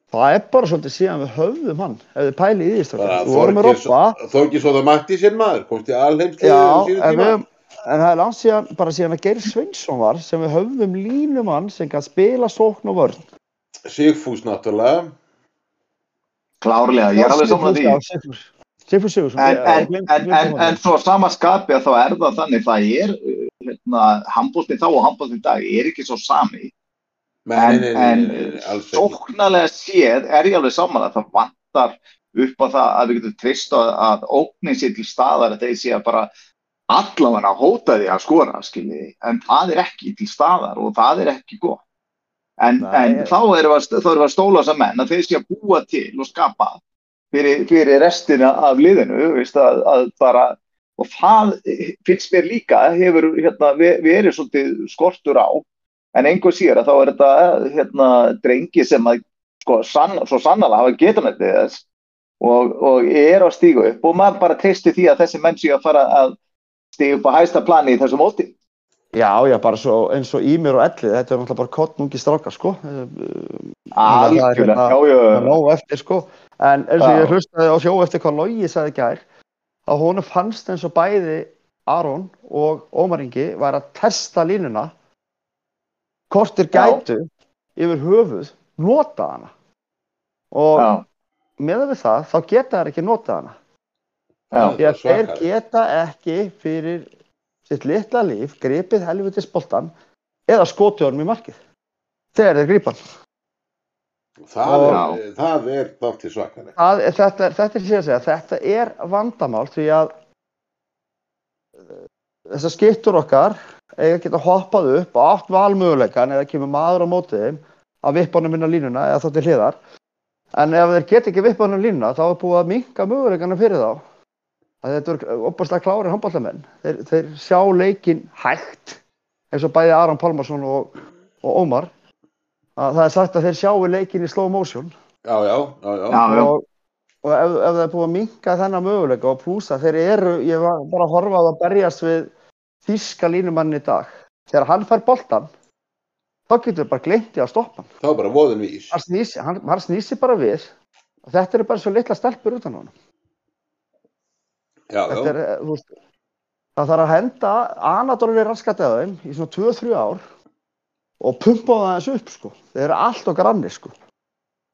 [0.09, 3.11] Það er bara svolítið síðan við höfðum hann, ef þið pælið í því strákar.
[3.27, 5.65] Við vorum með Robba, Þó ekki svo það mætti sér maður.
[5.69, 7.43] Komst í síðan en,
[7.85, 11.69] en það er langt síðan, bara síðan að Geir Sveinsson var, sem við höfðum línumann
[11.73, 13.27] sem kann spila sókn og vörn.
[13.85, 15.11] Sigfús náttúrulega.
[16.65, 17.85] Klárlega, ég er alveg saman því.
[18.89, 19.35] Sigfús Sigfús.
[19.37, 23.15] En, en, en, en, svo sama skapi að þá er það þannig, það er,
[23.67, 26.71] hérna, handbóltinn þá og handbóltinn í dag er ekki svo sami.
[27.49, 27.83] En,
[28.69, 31.95] en sóknarlega séð er ég alveg saman að það vantar
[32.39, 35.77] upp á það að við getum trist að, að óknin sér til staðar að þeir
[35.81, 36.23] sé að bara
[36.89, 41.31] allavega hóta því að skora, skilji, en það er ekki til staðar og það er
[41.35, 41.83] ekki gott.
[42.59, 45.37] En, en þá erum við, að- erum við stóla þess að menn að þeir sé
[45.37, 46.69] að búa til og skapa
[47.31, 50.45] fyrir, fyrir restina af liðinu, veist, að, að bara,
[50.99, 51.53] og það
[52.09, 55.47] finnst mér líka, hefur hérna, ve- verið svolítið skortur á,
[56.17, 57.31] en einhver síðar að þá er þetta
[57.75, 58.09] hérna,
[58.43, 59.23] drengi sem að
[59.63, 61.83] sko, sann, svo sannlega hafa getanættið þess
[62.39, 65.75] og, og er að stíga upp og maður bara treysti því að þessi menn séu
[65.75, 66.37] að fara að
[66.95, 68.47] stíga upp á hæsta plani í þessu móti.
[69.17, 72.53] Já, já, bara svo, eins og Ímir og Ellið, þetta er náttúrulega bara kottnungi strákar,
[72.53, 72.75] sko.
[72.85, 72.99] Eh,
[73.97, 76.19] Algjörlega, hérna- já, Það er já, nóg eftir, sko.
[76.59, 77.23] En eins og Já.
[77.23, 79.19] ég hlustaði á sjó eftir hvað Logi sagði gær,
[79.89, 81.39] að honum fannst eins og bæði
[81.87, 84.91] Aron og Ómar Ingi væri að testa línuna
[86.33, 86.65] hvort Já.
[86.75, 87.15] gætu
[87.79, 89.49] yfir höfuð nota hana.
[90.51, 90.89] Og já,
[91.61, 93.53] með við það, þá geta þær ekki nota hana.
[94.53, 97.01] já, Því að þeir geta ekki fyrir
[97.69, 99.91] sitt litla líf gripið helvitis boltan
[100.49, 101.57] eða skotið honum í markið.
[102.37, 103.03] Þegar þeir gripa hann.
[104.49, 106.73] Það er, það er þátti svakaleg.
[106.77, 110.13] Það, er- þetta, þetta er síðan að segja, þetta er vandamál því að
[112.53, 113.55] þessar skiptur okkar
[113.97, 117.57] eiga að geta hoppað upp og átt valmöguleikan eða kemur maður á mótið þeim
[118.05, 119.79] að vippa honum inn á línuna eða þá til hliðar.
[120.59, 123.59] En ef þeir geta ekki vippa honum á línuna þá er búið að minka möguleikana
[123.59, 123.91] fyrir þá.
[124.79, 126.63] Að þetta er opaslega klári handballamenn.
[126.85, 128.95] Þeir, þeir sjá leikin hægt
[129.51, 130.95] eins og bæði Aron Pálmarsson og,
[131.43, 131.89] og Ómar.
[132.79, 134.87] Að það er sagt að þeir sjáu leikin í slow motion
[135.27, 136.05] Já, já, já, já.
[136.07, 136.61] já, já, og,
[137.27, 140.61] og ef, ef það er búið að minka þennan möguleika og plúsa, þeir eru, ég
[140.63, 142.21] var bara að horfa á það að berjast við
[142.87, 144.07] þíska línumann í dag.
[144.49, 145.47] Þegar hann fær boltan,
[146.49, 147.91] þá getur við bara gleymt í að stoppa hann.
[148.01, 148.89] Það var bara voðin vís.
[148.93, 150.65] Hann snýsi, hann, hann snýsi bara við
[151.25, 152.91] og þetta eru bara svo litla stelpur utan á hann.
[154.89, 155.29] Já, Þetta já.
[155.29, 155.89] er, eh, veist,
[156.79, 157.53] það þarf að henda
[157.91, 160.21] anadólunni raskat eða þeim í svona 2-3 ár
[161.19, 162.51] og pumpa það þessu upp, sko.
[162.73, 163.91] Þeir eru allt okkar annir, sko.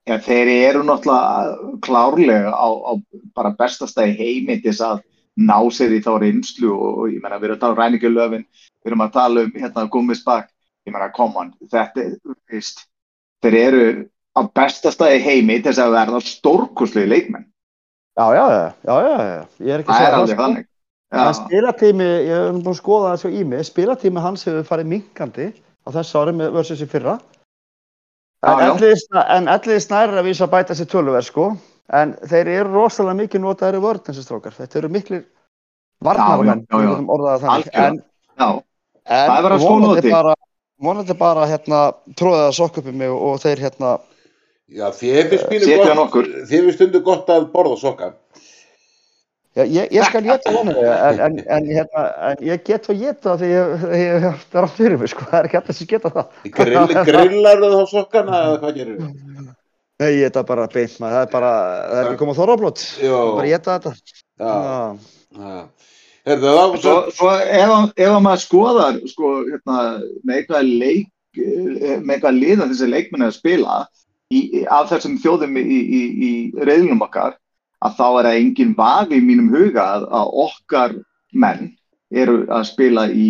[0.08, 2.92] já, þeir eru náttúrulega klárlega á, á
[3.36, 5.04] bara bestasta í heimi til þess að
[5.38, 8.46] ná sér í þá reynslu og, og ég meina við erum að tala um ræningjulöfin,
[8.84, 10.48] við erum að tala um hérna gummisbakk,
[10.88, 12.14] ég meina come on, þetta er,
[12.52, 12.86] veist,
[13.44, 13.84] þeir eru
[14.36, 17.46] á bestasta í heimi til þess að verða stórkoslega leikmenn.
[18.16, 19.44] Já, já, já, já, já.
[19.60, 20.44] Ég er ekki að Það segja er það, alveg sko.
[20.46, 20.72] þannig.
[21.36, 25.46] Spilatími, ég hef búin að skoða það svo í mig, spilatími hans hefur farið minkandi
[25.56, 27.14] á þessu ári með versus í fyrra.
[28.46, 28.62] En.
[28.66, 31.46] Elliði Sna- en Elliði Snær er að vísa að bæta sér tölverð sko.
[31.94, 35.24] En þeir eru rosalega mikið notaðir í vörð þessi strókar, þetta eru miklir
[36.06, 38.02] varnarmenn, en,
[39.06, 40.34] en er vonandi bara,
[40.82, 41.86] vonandi bara hérna,
[42.18, 43.96] tróðið að sokk upp í mig og, og þeir hérna,
[44.66, 48.08] Já, þið þið finnst stundu gott að borða sokka.
[49.54, 53.36] já, ég, ég skal geta vonandi en, en, en, hérna, en ég get að geta
[53.38, 55.92] því ég, ég, ég það er átt fyrir mig, sko, það er ekki allir sem
[55.94, 56.42] geta það.
[56.58, 59.54] Grill, grillar þá sokkana eða hvað gerir þið?
[60.02, 61.52] Nei, ég geta bara beint maður, það er bara,
[61.88, 63.20] það er ekki komað þorrablót, Jó.
[63.38, 63.94] bara geta þetta.
[64.42, 64.56] Já,
[65.36, 65.60] Já.
[66.26, 67.30] Herðu, það var svo, svo...
[67.38, 69.78] ef, að- ef að maður skoðar sko, hérna,
[70.26, 73.76] með eitthvað leik eh, með eitthvað liða þessi leikmenn er að spila
[74.34, 74.40] í,
[74.74, 76.32] af þessum þjóðum í, í, í
[76.66, 77.36] reyðlunum okkar
[77.86, 80.96] að þá er það engin vafi í mínum huga að, að okkar
[81.46, 81.68] menn
[82.16, 83.28] eru að spila í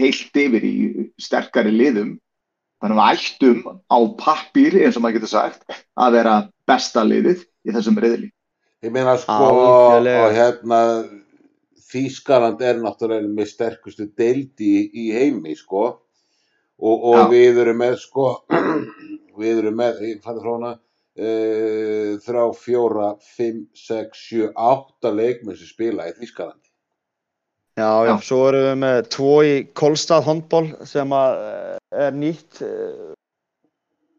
[0.00, 0.74] heilt yfir í
[1.22, 2.16] sterkari liðum
[2.80, 3.62] þannig að við ættum
[3.92, 6.36] á pappír eins og maður getur sagt að vera
[6.68, 8.30] besta liðið í þessum reyðli
[8.80, 10.20] Ég meina sko, Algjörlega.
[10.24, 10.76] og hérna,
[11.90, 15.82] Þýskaland er náttúrulega með sterkustu deild í, í heimi, sko.
[16.80, 18.30] Og, og við erum með, sko,
[19.42, 20.72] við erum með, ég fann frá hana,
[21.20, 26.59] uh, þrjá, fjóra, fimm, sex, sjö, átta leikmenn sem spila í Þýskalandi.
[27.78, 28.14] Já, já, Já.
[28.26, 33.12] svo erum við með tvo í Kolstad handball sem eh, er nýtt eh,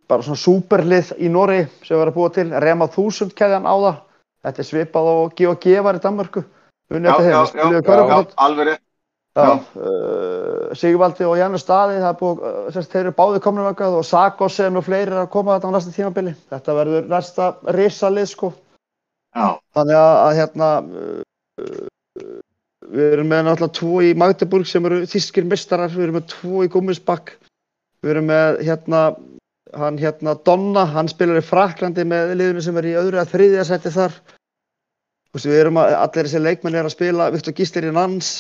[0.09, 3.75] bara svona súperlið í Nóri sem við erum að búa til, Rema 1000 keðjan á
[3.75, 3.99] það,
[4.45, 6.45] þetta er svipað og G&G var í Danmarku,
[6.91, 8.73] já, já, alveg
[9.79, 12.41] uh, Sigvaldi og Janus Staði, það er búið,
[12.75, 15.73] semst, þeir eru báðið komnir vangað og Sagosen og fleiri er að koma þetta á
[15.75, 16.33] næsta tímabili.
[16.51, 18.51] Þetta verður næsta risalið, sko.
[19.31, 20.69] já, Þannig að, að hérna,
[22.91, 26.65] við erum með náttúrulega tvo í Magdeburg sem eru þýskir mistarar, við erum með tvo
[26.65, 27.33] í Gummisbakk,
[28.03, 29.01] við erum með hérna,
[29.79, 33.67] hann hérna Donna, hann spilar í Fraklandi með liðinu sem er í öðru að þriðja
[33.69, 34.17] seti þar.
[35.31, 38.33] Veist, við erum að, allir þessi leikmenn er að spila, Viktor Gíslir í Nans,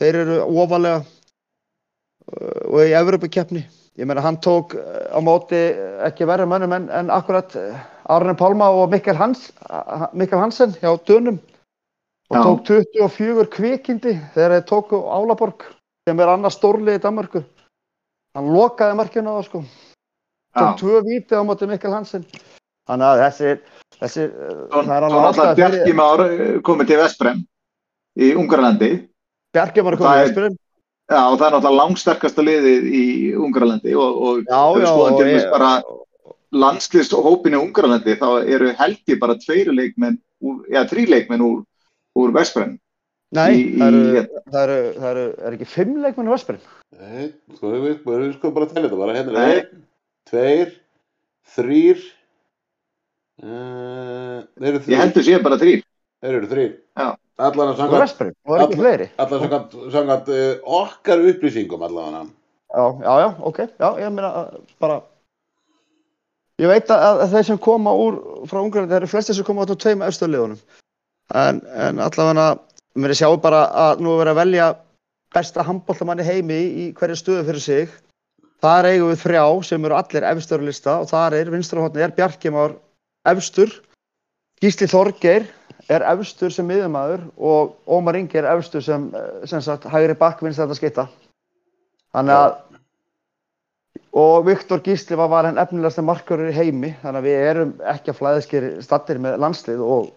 [0.00, 3.64] þeir eru ofalega uh, og í Evropakeppni.
[3.96, 7.56] Ég meina hann tók uh, á móti uh, ekki verri mönnum en, en akkurat
[8.12, 9.48] Arne Pálma og Mikkel, Hans,
[10.12, 11.40] Mikkel Hansen hjá Dönum
[12.30, 12.42] og Já.
[12.42, 15.66] tók 24 kvikindi þegar þeir tóku Álaborg
[16.08, 17.42] sem er annars stórlið í Danmarku.
[18.36, 19.60] Hann lokaði markinu á það sko.
[20.56, 20.76] Tók já.
[20.80, 22.24] tvö víti á móti Mikkel Hansen.
[22.86, 23.52] Þannig að þessi,
[24.00, 27.40] þessi uh, Svo það er alveg náttúrulega ástæða Bjarki fyrir Már eh, komið til Vesprem
[28.16, 28.90] í Ungarlandi
[29.56, 30.56] Bjarki var að Það koma í er- Vestbjörn.
[31.06, 33.04] Já, og það er náttúrulega langsterkasta liðið í
[33.38, 34.86] Ungarlandi og, og Já, já.
[34.90, 35.72] skoðum og til ég- bara
[36.54, 40.18] landslýshópin í Ungarlandi þá eru held ég bara tveir leikmenn,
[40.70, 41.64] já, þrý leikmenn úr,
[42.16, 42.76] úr Vesprem.
[43.36, 46.60] Nei, í- það eru, í- það eru, það eru, er ekki fimm leikmenn í Vestbjörn?
[47.00, 47.24] Nei,
[47.56, 49.16] sko, við, við, við sko bara að tella þetta bara.
[49.18, 49.82] Hérna er einn,
[50.30, 50.70] tveir,
[51.56, 52.04] þrýr,
[53.42, 55.82] uh, þeir eru Ég heldur séu bara þrýr.
[56.22, 56.70] Þeir eru þrýr.
[56.96, 57.08] Já.
[57.36, 59.40] Allan að Úr er ekki Alla-
[60.00, 62.22] allan uh, okkar upplýsingum allavega.
[62.76, 64.96] Já, já, já, ok, já, ég meina uh, bara,
[66.62, 68.16] ég veit að, að þeir sem koma úr,
[68.48, 70.58] frá Ungarlandi, það eru flestir sem koma át á tveim efstu liðunum.
[71.34, 72.60] En, en allavega,
[72.94, 74.66] mér er sjáum bara að nú er verið að velja
[75.34, 77.94] besta handbóltamann í heimi í, í hverju stöðu fyrir sig.
[78.62, 82.14] Þar eigum við þrjá sem eru allir efstur á lista og þar er vinstrahotni er
[82.16, 82.76] Bjarki Már
[83.28, 83.72] efstur,
[84.62, 85.44] Gísli Þorgeir
[85.92, 90.40] er efstur sem miðumæður og Ómar Ingi er efstur sem, eh, sem sagt, hægri bakk
[90.42, 91.08] vinst þetta skita.
[92.14, 92.54] Þannig að
[94.16, 98.12] og Viktor Gísli var, var henn efnilegasta markörur í heimi þannig að við erum ekki
[98.12, 100.08] að flæðiskeri stattir með landslið og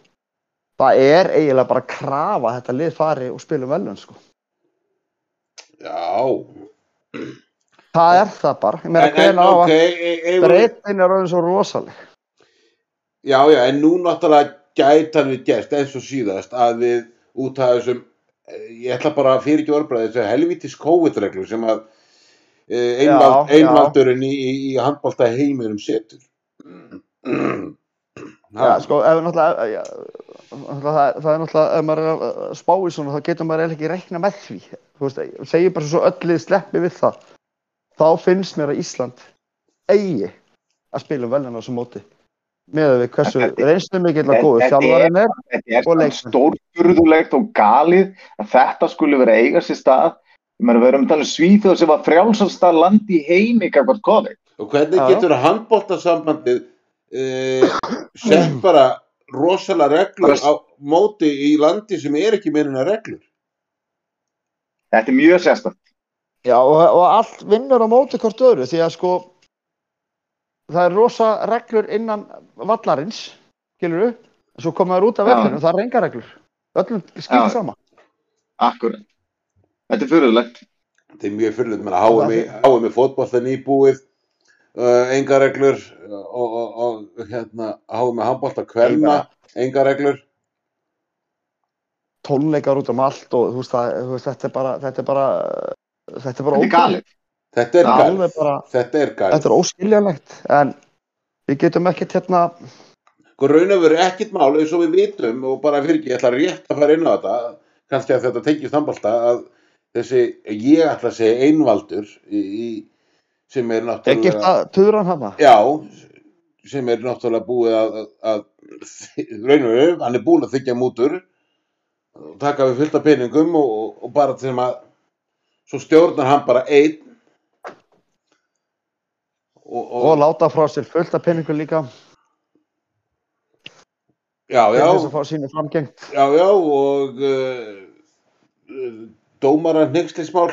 [0.79, 4.15] það er eiginlega bara að krafa þetta lið fari og spilum velun sko.
[5.79, 5.99] Já.
[7.95, 8.81] Það er það bara.
[8.83, 12.05] Ég en hvernig á að e, e, e, breytin er orðin svo rosaleg.
[13.27, 16.99] Já, já, en nú náttúrulega gætan við gerst eins og síðast að við
[17.43, 18.03] út af þessum,
[18.47, 21.81] eh, ég ætla bara að fyrir ekki orðbræði þessu helvítis COVID-reglu sem að
[22.69, 23.03] eh,
[23.57, 26.23] einvaldurinn í, í, í handbólta heiminum setur.
[28.49, 32.93] Já, sko, ef já, náttúrulega það, það er náttúrulega, ef maður er að spá í
[32.95, 34.59] svona, þá getur maður eiginlega ekki reikna með því.
[34.99, 35.19] Þú veist,
[35.51, 37.19] segir bara svo öllið sleppi við það.
[37.99, 39.25] Þá finnst mér að Ísland
[39.89, 40.29] eigi
[40.93, 42.01] að spila um veljan á þessu móti.
[42.69, 45.29] Með við hversu Þetta- reynslu mikill að góðu þetta er- þjálfarinn er.
[45.49, 50.15] Þetta er Og stórfurðulegt og galið að þetta skulle vera að eiga sér stað.
[50.59, 54.37] Við erum að tala um Svíþjóð sem var frjálsasta land í heimi kakvart COVID.
[54.59, 56.65] Og hvernig getur handbóltasambandið
[57.15, 57.77] uh,
[58.15, 58.99] sett bara
[59.33, 63.21] rosalega reglur Bara- á móti í landi sem er ekki meirinn að reglur?
[64.93, 65.79] Þetta er mjög sérstætt.
[66.47, 69.11] Já, og, og allt vinnur á móti hvort öðru því að sko
[70.71, 73.33] það er rosa reglur innan vallarins,
[73.77, 74.15] skilur
[74.59, 76.31] svo koma þær út af vellinu, það er enga reglur
[76.79, 77.53] öllum skilur Já.
[77.53, 77.75] sama
[78.59, 79.05] akkurat.
[79.89, 80.61] Þetta er fyrirlegt.
[81.09, 84.08] Þetta er mjög fyrirlut, menn að háum í, háum í fótbolta nýbúið, uh,
[84.77, 86.73] enga reglur uh, og, og,
[87.19, 89.21] og hérna, háum í handbolta kvenna,
[89.55, 90.19] enga reglur.
[92.27, 95.05] tónleikar út um allt og þú veist, það, þú veist þetta er bara þetta er
[95.07, 95.27] bara
[96.19, 97.15] þetta er bara er galið.
[97.55, 99.31] Þetta er gæl, alveg bara, þetta er gæl.
[99.33, 100.73] þetta er óskiljanlegt en
[101.49, 102.43] við getum ekkert hérna
[103.39, 106.19] Sko raun og veru ekkit mál eins og við vitum og bara fyrir ekki, ég
[106.19, 107.35] ætla rétt að fara inn á þetta,
[107.89, 109.37] kannski að þetta tengist handbolta, að
[109.95, 112.67] þessi, ég ætla að segja einvaldur í, í
[113.49, 115.33] sem er náttúrulega...
[115.41, 115.55] Já,
[116.69, 118.45] sem er náttúrulega búið að, að, að
[119.47, 121.19] raun og veru, hann er búin að þykja mútur
[122.19, 123.71] og taka við fullt af peningum og,
[124.03, 124.75] og, bara til að
[125.69, 126.99] svo stjórnar hann bara einn.
[129.69, 131.83] Og, og, og láta frá sér fullt af penningu líka.
[134.49, 136.07] Já, já, þess að fá sínu framgengt.
[136.09, 137.67] Já, já og uh,
[138.73, 139.03] uh,
[139.45, 140.49] dómara hnyggslismál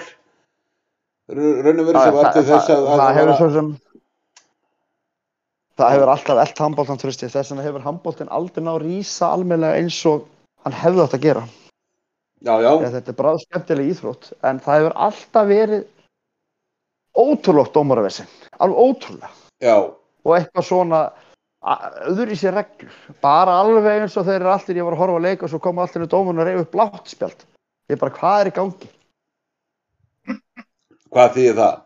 [1.29, 3.71] raun og veru sem var til þess að, að það hefur svo sem
[5.77, 9.83] það hefur alltaf eld handbóltan trösti þess vegna hefur handbóltin aldrei ná að rísa almennilega
[9.83, 10.25] eins og
[10.65, 11.45] hann hefði átt að gera.
[12.47, 15.85] Já, já, Þegar þetta er bráð skemmtileg íþrótt en það hefur alltaf verið
[17.17, 19.31] ótrúlegt dómaraversin alveg ótrúlega.
[19.65, 19.77] Já,
[20.27, 21.05] og eitthvað svona
[22.07, 22.99] öðru í sér reglur.
[23.25, 25.63] Bara alveg eins og þeir eru allir ég var að horfa að leika og svo
[25.65, 27.47] koma allir í dómun og reyfa upp blátt spjald.
[27.91, 28.93] Ég bara hvað er í gangi
[31.17, 31.83] hvað þýðir það?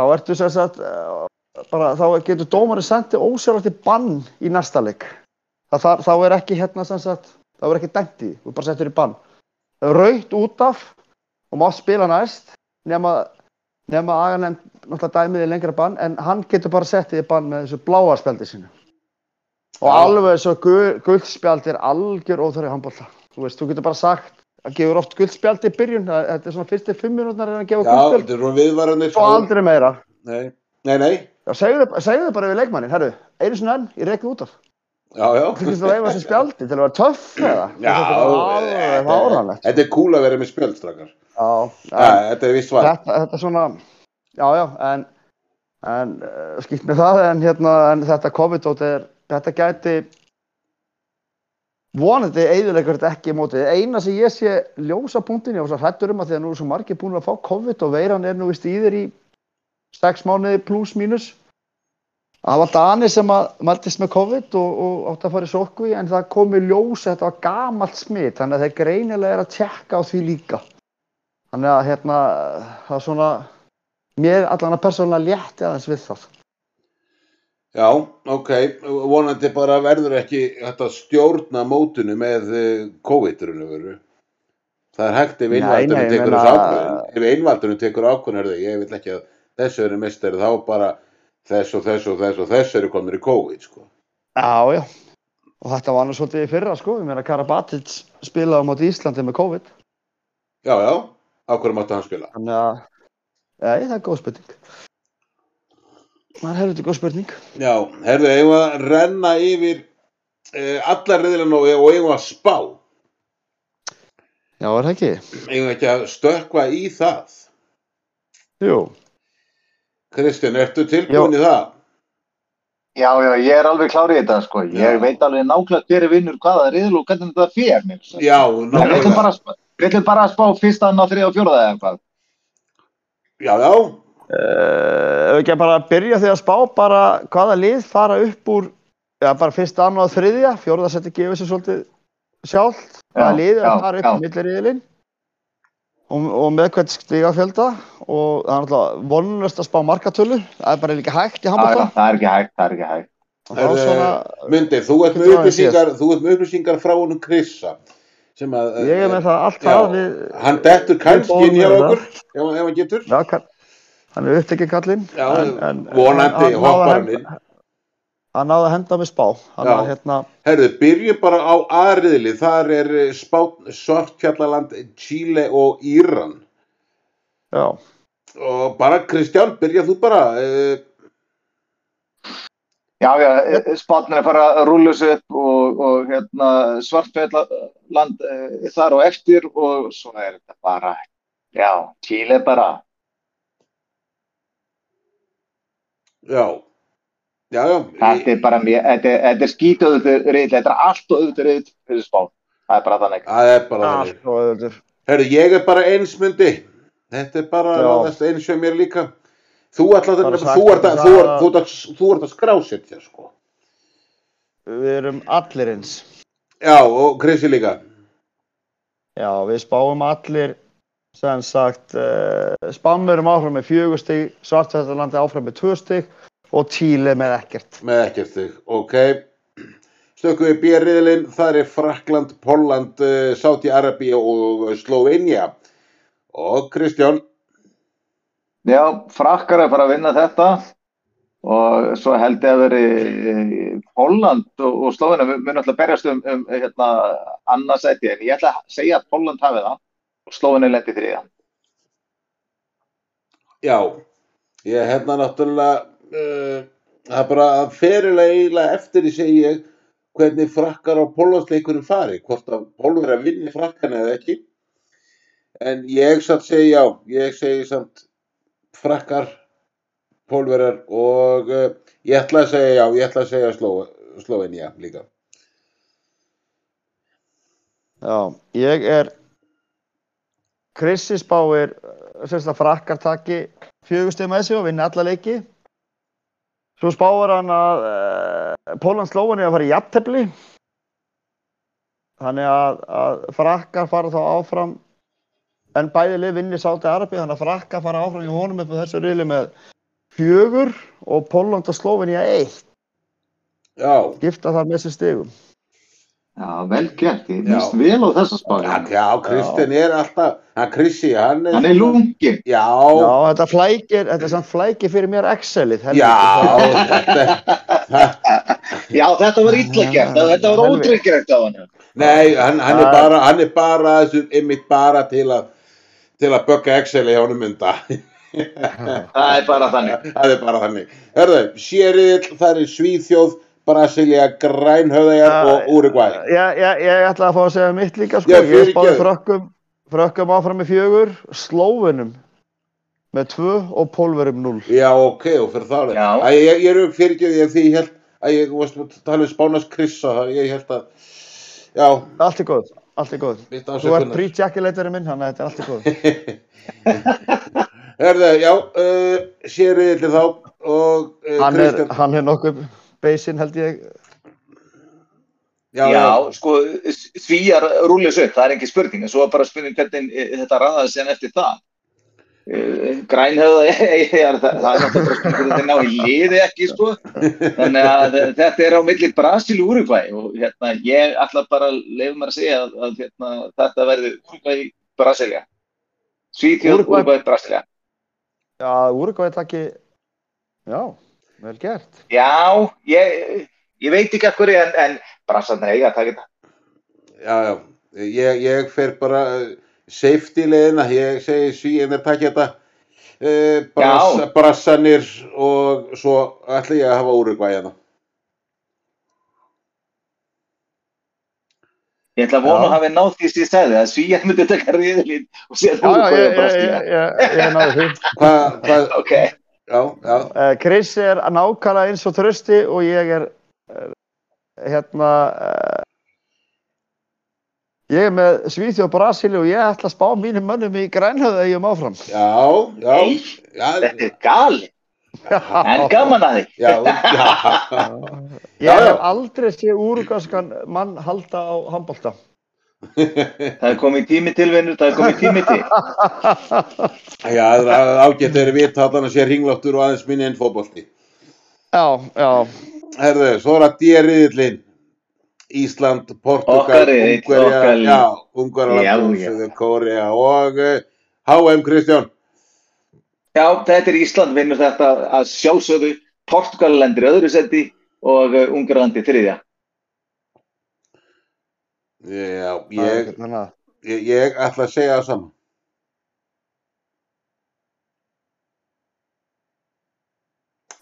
[0.00, 4.82] þá ertu sem sagt eh, bara þá getur dómarinn sendið ósjálfætt í bann í næsta
[4.84, 5.06] leik.
[5.70, 8.90] Það, þá er ekki hérna sem sagt þá er ekki dæmt í, þú bara settur
[8.90, 9.14] í bann.
[9.80, 10.82] Það er raukt út af
[11.50, 12.54] og mátt spila næst
[12.88, 13.14] nema,
[13.92, 17.66] nema aganem náttúrulega dæmið í lengra bann en hann getur bara settið í bann með
[17.66, 18.70] þessu bláa spjaldi sínu.
[19.80, 24.74] Og alveg svo guldspjald er algjör óþörri handbólta þú veist, þú getur bara sagt að
[24.76, 27.90] gefur oft guldspjald í byrjun þetta er svona fyrstu fimm minútnar en að gefa Já,
[27.90, 28.56] guldspjald þetta er svona
[29.16, 29.92] og aldrei meira
[30.28, 30.42] Nei,
[30.84, 31.12] nei, nei,
[31.48, 34.50] Já, segðu, segðu bara við leikmannin, herru, einu sinni enn, ég reikni út af.
[35.16, 37.64] já, já Þú getur að reyfa þessi spjaldi til að vera töff eða?
[37.80, 41.08] Já, þetta er alveg þetta- er cool að vera með spjöldstrakar.
[41.40, 41.48] Já,
[41.90, 42.84] Ja, en þetta er vist svar.
[42.90, 43.64] þetta, þetta er svona,
[44.36, 45.06] já, já, en,
[45.96, 49.96] en uh, skýtt með það, en hérna, en þetta COVID-dót er, þetta gæti,
[51.98, 53.66] vonandi eiginleikar þetta ekki mótið.
[53.66, 56.52] Eina sem ég sé ljósa punktin, ég var svo hrættur um að því að nú
[56.52, 59.04] er svo margir búin að fá COVID og veiran er nú vist í þér í
[59.98, 61.32] sex mánuði pluss mínus.
[62.40, 65.90] Það var Dani sem að mæltist með COVID og, og átti að fara í sókvi
[65.92, 69.42] en það kom í ljós að þetta var gamalt smitt þannig að þeir greinilega er
[69.42, 70.60] að tjekka á því líka.
[71.50, 72.20] Þannig að hérna
[72.86, 73.30] það er svona
[74.24, 76.24] mér allan að persónulega létti aðeins við það.
[77.70, 77.86] Já,
[78.26, 78.48] ok,
[78.82, 83.92] vonandi bara verður ekki þetta stjórna mótunu með eh, COVID-urinu veru.
[84.96, 86.96] Það er hægt ef einvaldunum tekur þessu ákvörðun.
[87.14, 89.22] Ef einvaldunum tekur ákvörðun er það, ég vil ekki að
[89.62, 90.90] þessu eru mistari, þá bara
[91.46, 93.86] þess og þess og þess og þess eru komnir í COVID, sko.
[94.34, 94.82] Já, já.
[95.60, 99.22] Og þetta var nú svolítið í fyrra sko, ég meina Karabatic spilaði á móti Íslandi
[99.28, 99.74] með COVID.
[100.66, 100.94] Já, já,
[101.46, 102.34] á hverju máttu hann spila?
[102.34, 102.86] Þannig að,
[103.62, 104.54] nei, það er góð spurning.
[106.38, 107.30] Það er helviti góð spurning.
[107.58, 107.72] Já,
[108.06, 112.54] herðu, eigum við að renna yfir uh, allar reyðilega og, eigum við að spá.
[114.60, 115.10] Já, er það ekki?
[115.48, 117.36] Eigum við ekki að stökkva í það.
[118.60, 118.78] Jú.
[120.14, 121.68] Kristján, ertu tilbúin í það?
[122.98, 124.64] Já, já, ég er alveg klár í þetta, sko.
[124.66, 124.98] Ég Já.
[125.00, 128.00] veit alveg nákvæmlega hver er vinnur hvaða riðl og hvernig þetta fyrir mér.
[128.02, 128.18] sko.
[128.22, 129.14] Já, En Við ætlum nákvæmlega.
[129.16, 132.00] bara, að sp- við ætlum bara að spá fyrsta, annað, þriða og fjóraða eða eitthvað.
[133.40, 133.72] Já, já,
[134.30, 137.00] ef ekki bara að byrja því að spá bara
[137.32, 138.68] hvaða lið fara upp úr,
[139.22, 141.82] já, bara fyrsta, annað og þriðja, fjórða seti gefur sér svolítið
[142.46, 144.12] sjálft, hvaða lið er að fara upp já.
[144.12, 144.82] í milliriðilinn
[146.10, 147.68] og, og með hvert stigafjölda
[148.06, 151.88] og það er náttúrulega vonlust að spá markatölu, það er bara líka hægt í handbólta.
[151.94, 153.10] það er ekki hægt, það er ekki hægt.
[153.50, 154.10] Og þá Herðu, svona,
[154.52, 157.72] Mundi, þú ert með upplýsingar, þú ert með upplýsingar frá honum Krissa
[158.38, 160.12] sem að, ég er með það allt Já, það við,
[160.44, 163.02] hann dettur kannski inn hjá bóðum okkur, ef, ef hann getur.
[163.10, 163.48] já, kann,
[164.14, 165.06] hann er upptekinn kallinn.
[165.16, 167.40] Já, en- en- vonandi hann náði að hoppar
[168.34, 169.26] hann náði að henda með spá,
[169.88, 176.36] hérna, Herðu, byrjum bara á aðriðli, þar er eh, spát Svartfjallaland, Chile og Íran.
[177.52, 177.78] já,
[178.40, 180.38] Og bara, Kristján, byrja þú bara.
[180.38, 180.78] eh,
[183.00, 183.30] Já, já,
[183.80, 186.48] spátnir er fara að rúlla sig upp og, og hérna,
[186.84, 190.96] svartfjalland e, þar og eftir og svo er þetta bara,
[191.56, 192.82] já, Chile bara.
[196.28, 196.60] Já,
[197.50, 201.10] Já, já, Þetta er bara mér, þetta er, þetta er skítuður reyðl, þetta er allt
[201.10, 202.20] og auðvitað reyðl fyrir spá.
[202.70, 203.24] Það er bara þannig.
[203.26, 204.12] það er bara þannig.
[204.12, 204.76] Allt og auðvitað.
[205.10, 206.50] Herru, ég er bara einsmundi.
[207.10, 207.72] Þetta er bara
[208.06, 209.04] eins og mér líka.
[209.74, 211.74] Þú ert að, um þú það- ert, þú ert að,
[212.14, 213.30] ert að skrásetja, sko.
[214.70, 215.96] Við erum allir eins.
[216.62, 217.80] Já, og Krissi líka.
[219.18, 220.54] Já, við spáum allir
[221.16, 226.10] sem sagt uh, Spánverum áfram með fjögur stig, Svartfjallalandi áfram með tvö stig
[226.50, 227.80] og Tíli með ekkert.
[227.86, 228.94] Með ekkert þig, ok.
[230.20, 235.50] Stökkum við bérriðlinn, það er Frakland, Polland, uh, Sáti Arabi og Slovenia.
[236.30, 237.18] Og Kristján,
[238.68, 240.46] Já, frakkar er bara að vinna þetta
[241.40, 242.88] og svo held ég að veri
[243.96, 246.88] Holland og, og Slóðina mun alltaf berjast um, um hérna,
[247.48, 249.78] annarsæti en ég ætla að segja að Holland hafi það
[250.30, 251.24] og Slóðina lendi þriða.
[253.60, 253.78] já,
[254.64, 255.80] ég hérna náttúrulega,
[256.14, 256.60] uh,
[257.08, 259.58] það er bara að ferilega eiginlega eftir því segi ég
[260.16, 264.40] hvernig frakkar á Pollandsleikurinn fari, hvort að Pólver að vinni frakkan eða ekki.
[265.60, 268.06] En ég satt segi já, ég segi samt
[268.76, 269.28] frakkar,
[270.30, 271.70] Pólverar og uh,
[272.06, 273.72] ég ætla að segja já, ég ætla að segja Sló,
[274.22, 275.04] Slovenia líka.
[278.00, 279.10] Já, ég er
[280.80, 281.74] Krissi spáir
[282.28, 283.42] semst að frakkar taki
[283.88, 285.40] fjögur stig með sig og vinni alla leiki.
[286.80, 290.22] Svo spáir hann að uh, Póland Slóan er að fara í jafntefli.
[292.20, 294.72] Þannig að, að frakkar fara þá áfram
[295.76, 298.80] en bæði lið vinni Sáti Arabi þannig að frakkar fara áfram í honum upp á
[298.80, 299.52] þessu riðli með
[300.16, 300.72] fjögur
[301.06, 302.64] og Póland og Slóvenja eitt.
[303.80, 305.30] Já, Skipta þar með sér stigum.
[306.40, 308.68] Já, vel gert, ég mist vel á þessa spáði.
[308.94, 312.38] já Kristinn er alltaf, hann Krissi, hann er, Hann er lungin.
[312.48, 312.64] Já,
[312.96, 315.84] Já, þetta flækir, þetta er samt flækir fyrir mér Excelið.
[315.98, 316.14] já,
[316.88, 317.26] þetta,
[319.00, 321.68] Já, þetta var illa gert, þetta var ótryggjert af hann.
[322.00, 325.50] nei, hann, hann er bara, hann er bara, þessu, einmitt bara til að,
[326.20, 327.74] til að bögga Excel í honum mynda.
[328.30, 330.08] Það er bara þannig.
[330.14, 330.98] Það er bara þannig.
[331.18, 333.32] Hörðu, sériðil, það er Svíþjóð,
[333.70, 336.16] Brasilia, Grænhöðæjar Já, og Uruguay.
[336.30, 338.32] Ég, ég, ég ætla að fá að segja mitt líka sko.
[338.34, 339.46] Já, ég spáði frökkum,
[339.94, 341.14] frökkum áfram með fjögur,
[341.44, 342.10] slófunum
[343.16, 344.60] með tvö og pólverum null.
[344.70, 346.08] Já, ok, og fyrir Já.
[346.22, 347.90] Æ, ég, ég er fyrirgefið ég því ég held
[348.20, 350.84] að ég varst að tala um Spánas Krissa, það- ég held að,
[351.74, 353.38] já, Allt er góð, allt er góð.
[353.50, 355.82] Þú ert pre-jaculatorinn minn, þannig að þetta er allt er góð.
[358.00, 361.90] Hörðu, já, uh, sériðil þá og uh, Hann er, Kristján.
[361.98, 362.62] hann er nokkuð
[363.02, 363.80] beisinn held ég.
[365.70, 366.56] Já, já, sko,
[367.14, 370.58] svíjar rúlega upp, það er ekki spurning, en svo er bara spurning hvernig eh, þetta
[370.58, 371.60] ræðaði sen eftir það.
[372.50, 373.74] Eh, Grænhöfða,
[374.42, 376.90] það það er náttúrulega spurning þetta ná í liði ekki, sko.
[377.60, 381.78] Þannig að þetta er á milli Brasil og Uruguay og hérna, ég ætla bara að
[381.86, 383.32] leiða mér að segja að, að hérna,
[383.62, 385.44] þetta verði Uruguay Brasilia.
[386.34, 387.62] Svítjóð, Uruguay Brasilia.
[388.60, 389.62] Já, Úrugvæði takki,
[390.68, 390.80] já,
[391.44, 391.88] vel gert.
[392.12, 393.48] Já, ég,
[393.80, 394.96] ég veit ekki hverju, en, en
[395.28, 396.26] Brasarna eiga að taka þetta.
[397.20, 397.52] já, já,
[398.06, 399.50] ég, ég fer bara uh,
[399.90, 402.48] safety leiðina, ég segi svíin er takk þetta,
[403.20, 406.16] uh, brass, brassanir og svo
[406.48, 407.18] ætla ég að hafa
[407.54, 407.74] hérna.
[412.18, 412.66] Ég ætla að vona Já.
[412.66, 416.24] að hafi náð því sem ég sagði að Svíjar myndi taka riðilinn og já, Uruguay
[417.38, 417.86] ég, náði því.
[418.18, 419.38] Hvað,
[419.70, 423.28] já, já, Uh, Chris er nákvæmlega eins og trösti og ég er
[423.70, 423.92] uh,
[424.66, 425.82] hérna uh,
[427.90, 431.40] ég er með Svíþjóð og Brasíli og ég ætla að spá mínum mönnum í grænhöðu
[431.46, 431.96] eigum áfram.
[432.10, 432.26] Já,
[432.82, 433.16] já, Nei,
[433.54, 434.68] já, þetta er gali,
[435.74, 436.44] en gaman að því.
[436.62, 437.86] já, já,
[438.66, 442.12] Ég hef aldrei séð úrugaskan mann halda á handbolta
[442.80, 445.60] Það er komið tími til, vinnur, það er komið tími til.
[447.38, 450.86] já, það er ágætt þegar við tatan að sé ringláttur og aðeins minni en fótbolti.
[451.70, 451.84] Já,
[452.16, 452.30] já,
[453.00, 454.58] Herðu, svo er það D-riðillin.
[455.50, 456.86] Ísland, Portugal,
[457.82, 458.00] já.
[459.26, 460.60] Suður Kórea og
[461.26, 462.06] HM Kristján.
[463.34, 465.92] Já, þetta er Ísland, vinnur þetta að sjálfsögðu,
[466.30, 467.62] Portugal lendir í öðru seti
[468.06, 469.40] og uh, Ungarlandi þriðja.
[472.00, 473.10] Já, ég,
[473.84, 475.28] ég, ég ætla að segja það saman.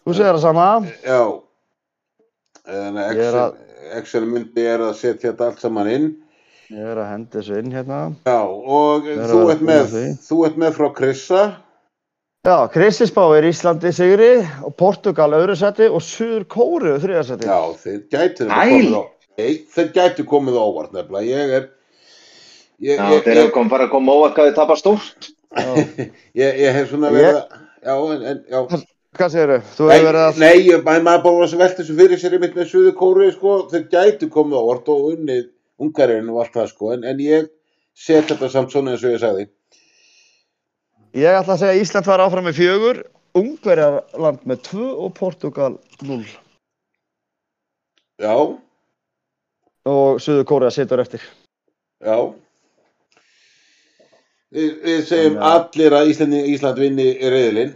[0.06, 0.66] Þú segir það sama
[1.02, 1.22] Já,
[2.70, 3.00] en
[3.98, 6.08] Excel, myndi er að setja þetta allt saman inn.
[6.70, 10.78] Ég er að henda þessu inn hérna Já, og þú ert með, þú ert með
[10.78, 11.44] frá Krissa.
[12.46, 17.50] Já, Krissi spáir Íslandi sigri og Portugal öðru seti og Suður Kóru þriða seti.
[17.50, 21.26] Já, þeir gætu þetta komið á Nei, þeir gætu komið á óvart nefnilega.
[21.30, 21.64] Ég er
[22.82, 25.28] ég, Já, ég, þeir eru kom bara að koma óvart að þið tapar stórt.
[26.42, 28.80] ég, ég hef svona verið að Já, en, en já.
[29.18, 29.68] Hvað segir þau?
[29.78, 30.40] Þú Nei, hefur verið að...
[30.42, 33.28] nei, ég- maður maður bara var að velta þessu fyrir sér einmitt með Suður Kóru
[33.32, 35.46] sko, þeir gætu komið á óvart og unnið
[35.78, 36.90] Ungarinn og allt það sko.
[36.96, 37.46] En, en ég
[37.98, 39.46] set þetta samt svona eins og ég sagði.
[41.16, 43.00] Ég ætla að segja að Ísland var áfram með fjögur,
[43.38, 46.20] Ungverjarland með tvö og Portugal 0.
[48.18, 48.34] Já,
[49.88, 51.22] Og Suður Kóru situr eftir.
[52.04, 52.16] já
[54.54, 57.74] Við, við segjum Þannig að- allir að Íslandi, Ísland vinni reyðilinn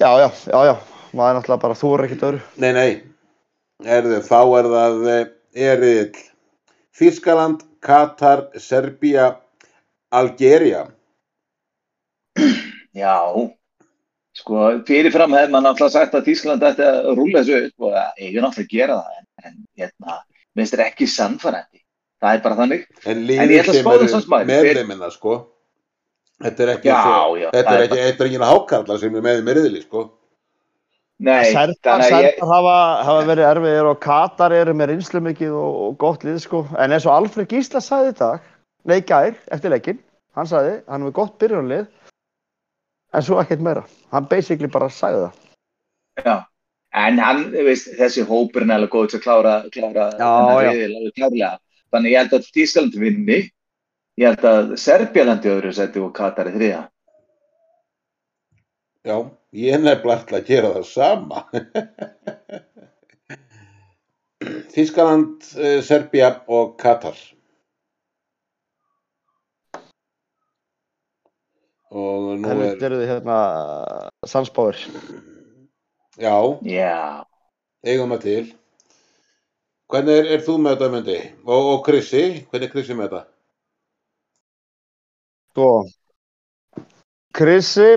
[0.00, 0.74] Já, já, já, já.
[1.12, 2.40] Maður er náttúrulega bara, þú er ekkert öðru.
[2.62, 3.02] Nei, nei,
[3.84, 5.08] Erðu, þá er það
[5.68, 6.22] eriðill
[6.98, 9.26] Þískaland, Katar, Serbía,
[10.12, 10.86] Algeria.
[12.98, 13.14] Já,
[14.38, 18.36] sko, fyrirfram hefði maður náttúrulega sagt að Þískland ætti að rúla þessu upp og ég
[18.38, 20.16] er náttúrulega að gera það, en, en hérna,
[20.58, 21.80] minnst er ekki sannfærandi.
[22.18, 22.84] Það er bara þannig.
[23.06, 24.46] En En ég ætla að sem spá þess eru að smæri.
[24.50, 25.34] með þeim innan, sko.
[26.42, 29.24] Þetta er ekki, Já, svo, já, þetta það ekki, þetta er ekki hákarla sem er
[29.26, 30.02] með þeim riðili, sko.
[31.18, 31.72] Nei, að
[32.14, 36.36] ég, hafa, hafa verið erfiðir og Katar eru með reynslu mikið og, og gott lið
[36.44, 36.60] sko.
[36.78, 38.44] En eins og Alfred Gísla sagði í dag,
[38.86, 39.98] nei gær, eftir leikinn,
[40.38, 41.88] hann sagði, hann hefur gott byrjunlið,
[43.18, 43.82] en svo ekkert meira.
[44.14, 45.42] Hann basically bara sagði það.
[46.22, 46.36] já,
[46.96, 50.32] en hann, veist, þessi hópur er alveg góð til að klára, klára Já,
[50.68, 51.10] riðil.
[51.88, 53.38] Þannig ég held að Þískaland vinni,
[54.20, 56.82] ég held að Serbia landi öðru seti og Katar er þriða.
[59.08, 59.16] Já,
[59.56, 61.38] ég er nefnilega ætla að gera það sama.
[64.74, 67.16] Þískaland, eh, Serbía og Katar.
[71.88, 73.38] Og nú er, eru þið hérna
[74.28, 74.76] samspáir.
[76.18, 77.24] Já, Já,
[77.86, 78.44] eigum það til.
[79.88, 81.18] Hvernig er, er þú með þetta, Mundi?
[81.46, 83.22] Og, og Krissi, hvernig er Krissi með þetta?
[85.54, 85.70] Svo,
[87.38, 87.88] Krissi,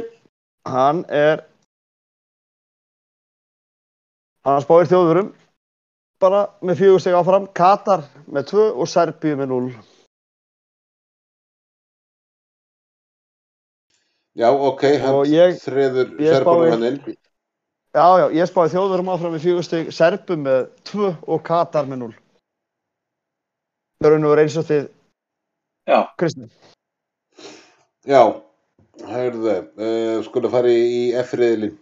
[0.69, 1.43] hann er,
[4.47, 5.33] hann spáir þjóðurum,
[6.21, 9.71] bara með fjögur steg áfram, Katar með tvö og Serbíu með núl.
[14.39, 15.17] Já, ok, hann
[16.31, 17.17] serpunum spái- hann inn.
[17.91, 21.97] Já, já, ég spáði þjóðurum áfram með fjögur steg, Serbum með tvö og Katar með
[22.05, 22.13] núl.
[23.99, 24.85] Það er raun og verið eins og þið,
[25.91, 26.47] já, Kristi.
[28.07, 28.21] Já,
[29.11, 31.75] hörðu, uh, skulum fara í, F-riðilinn.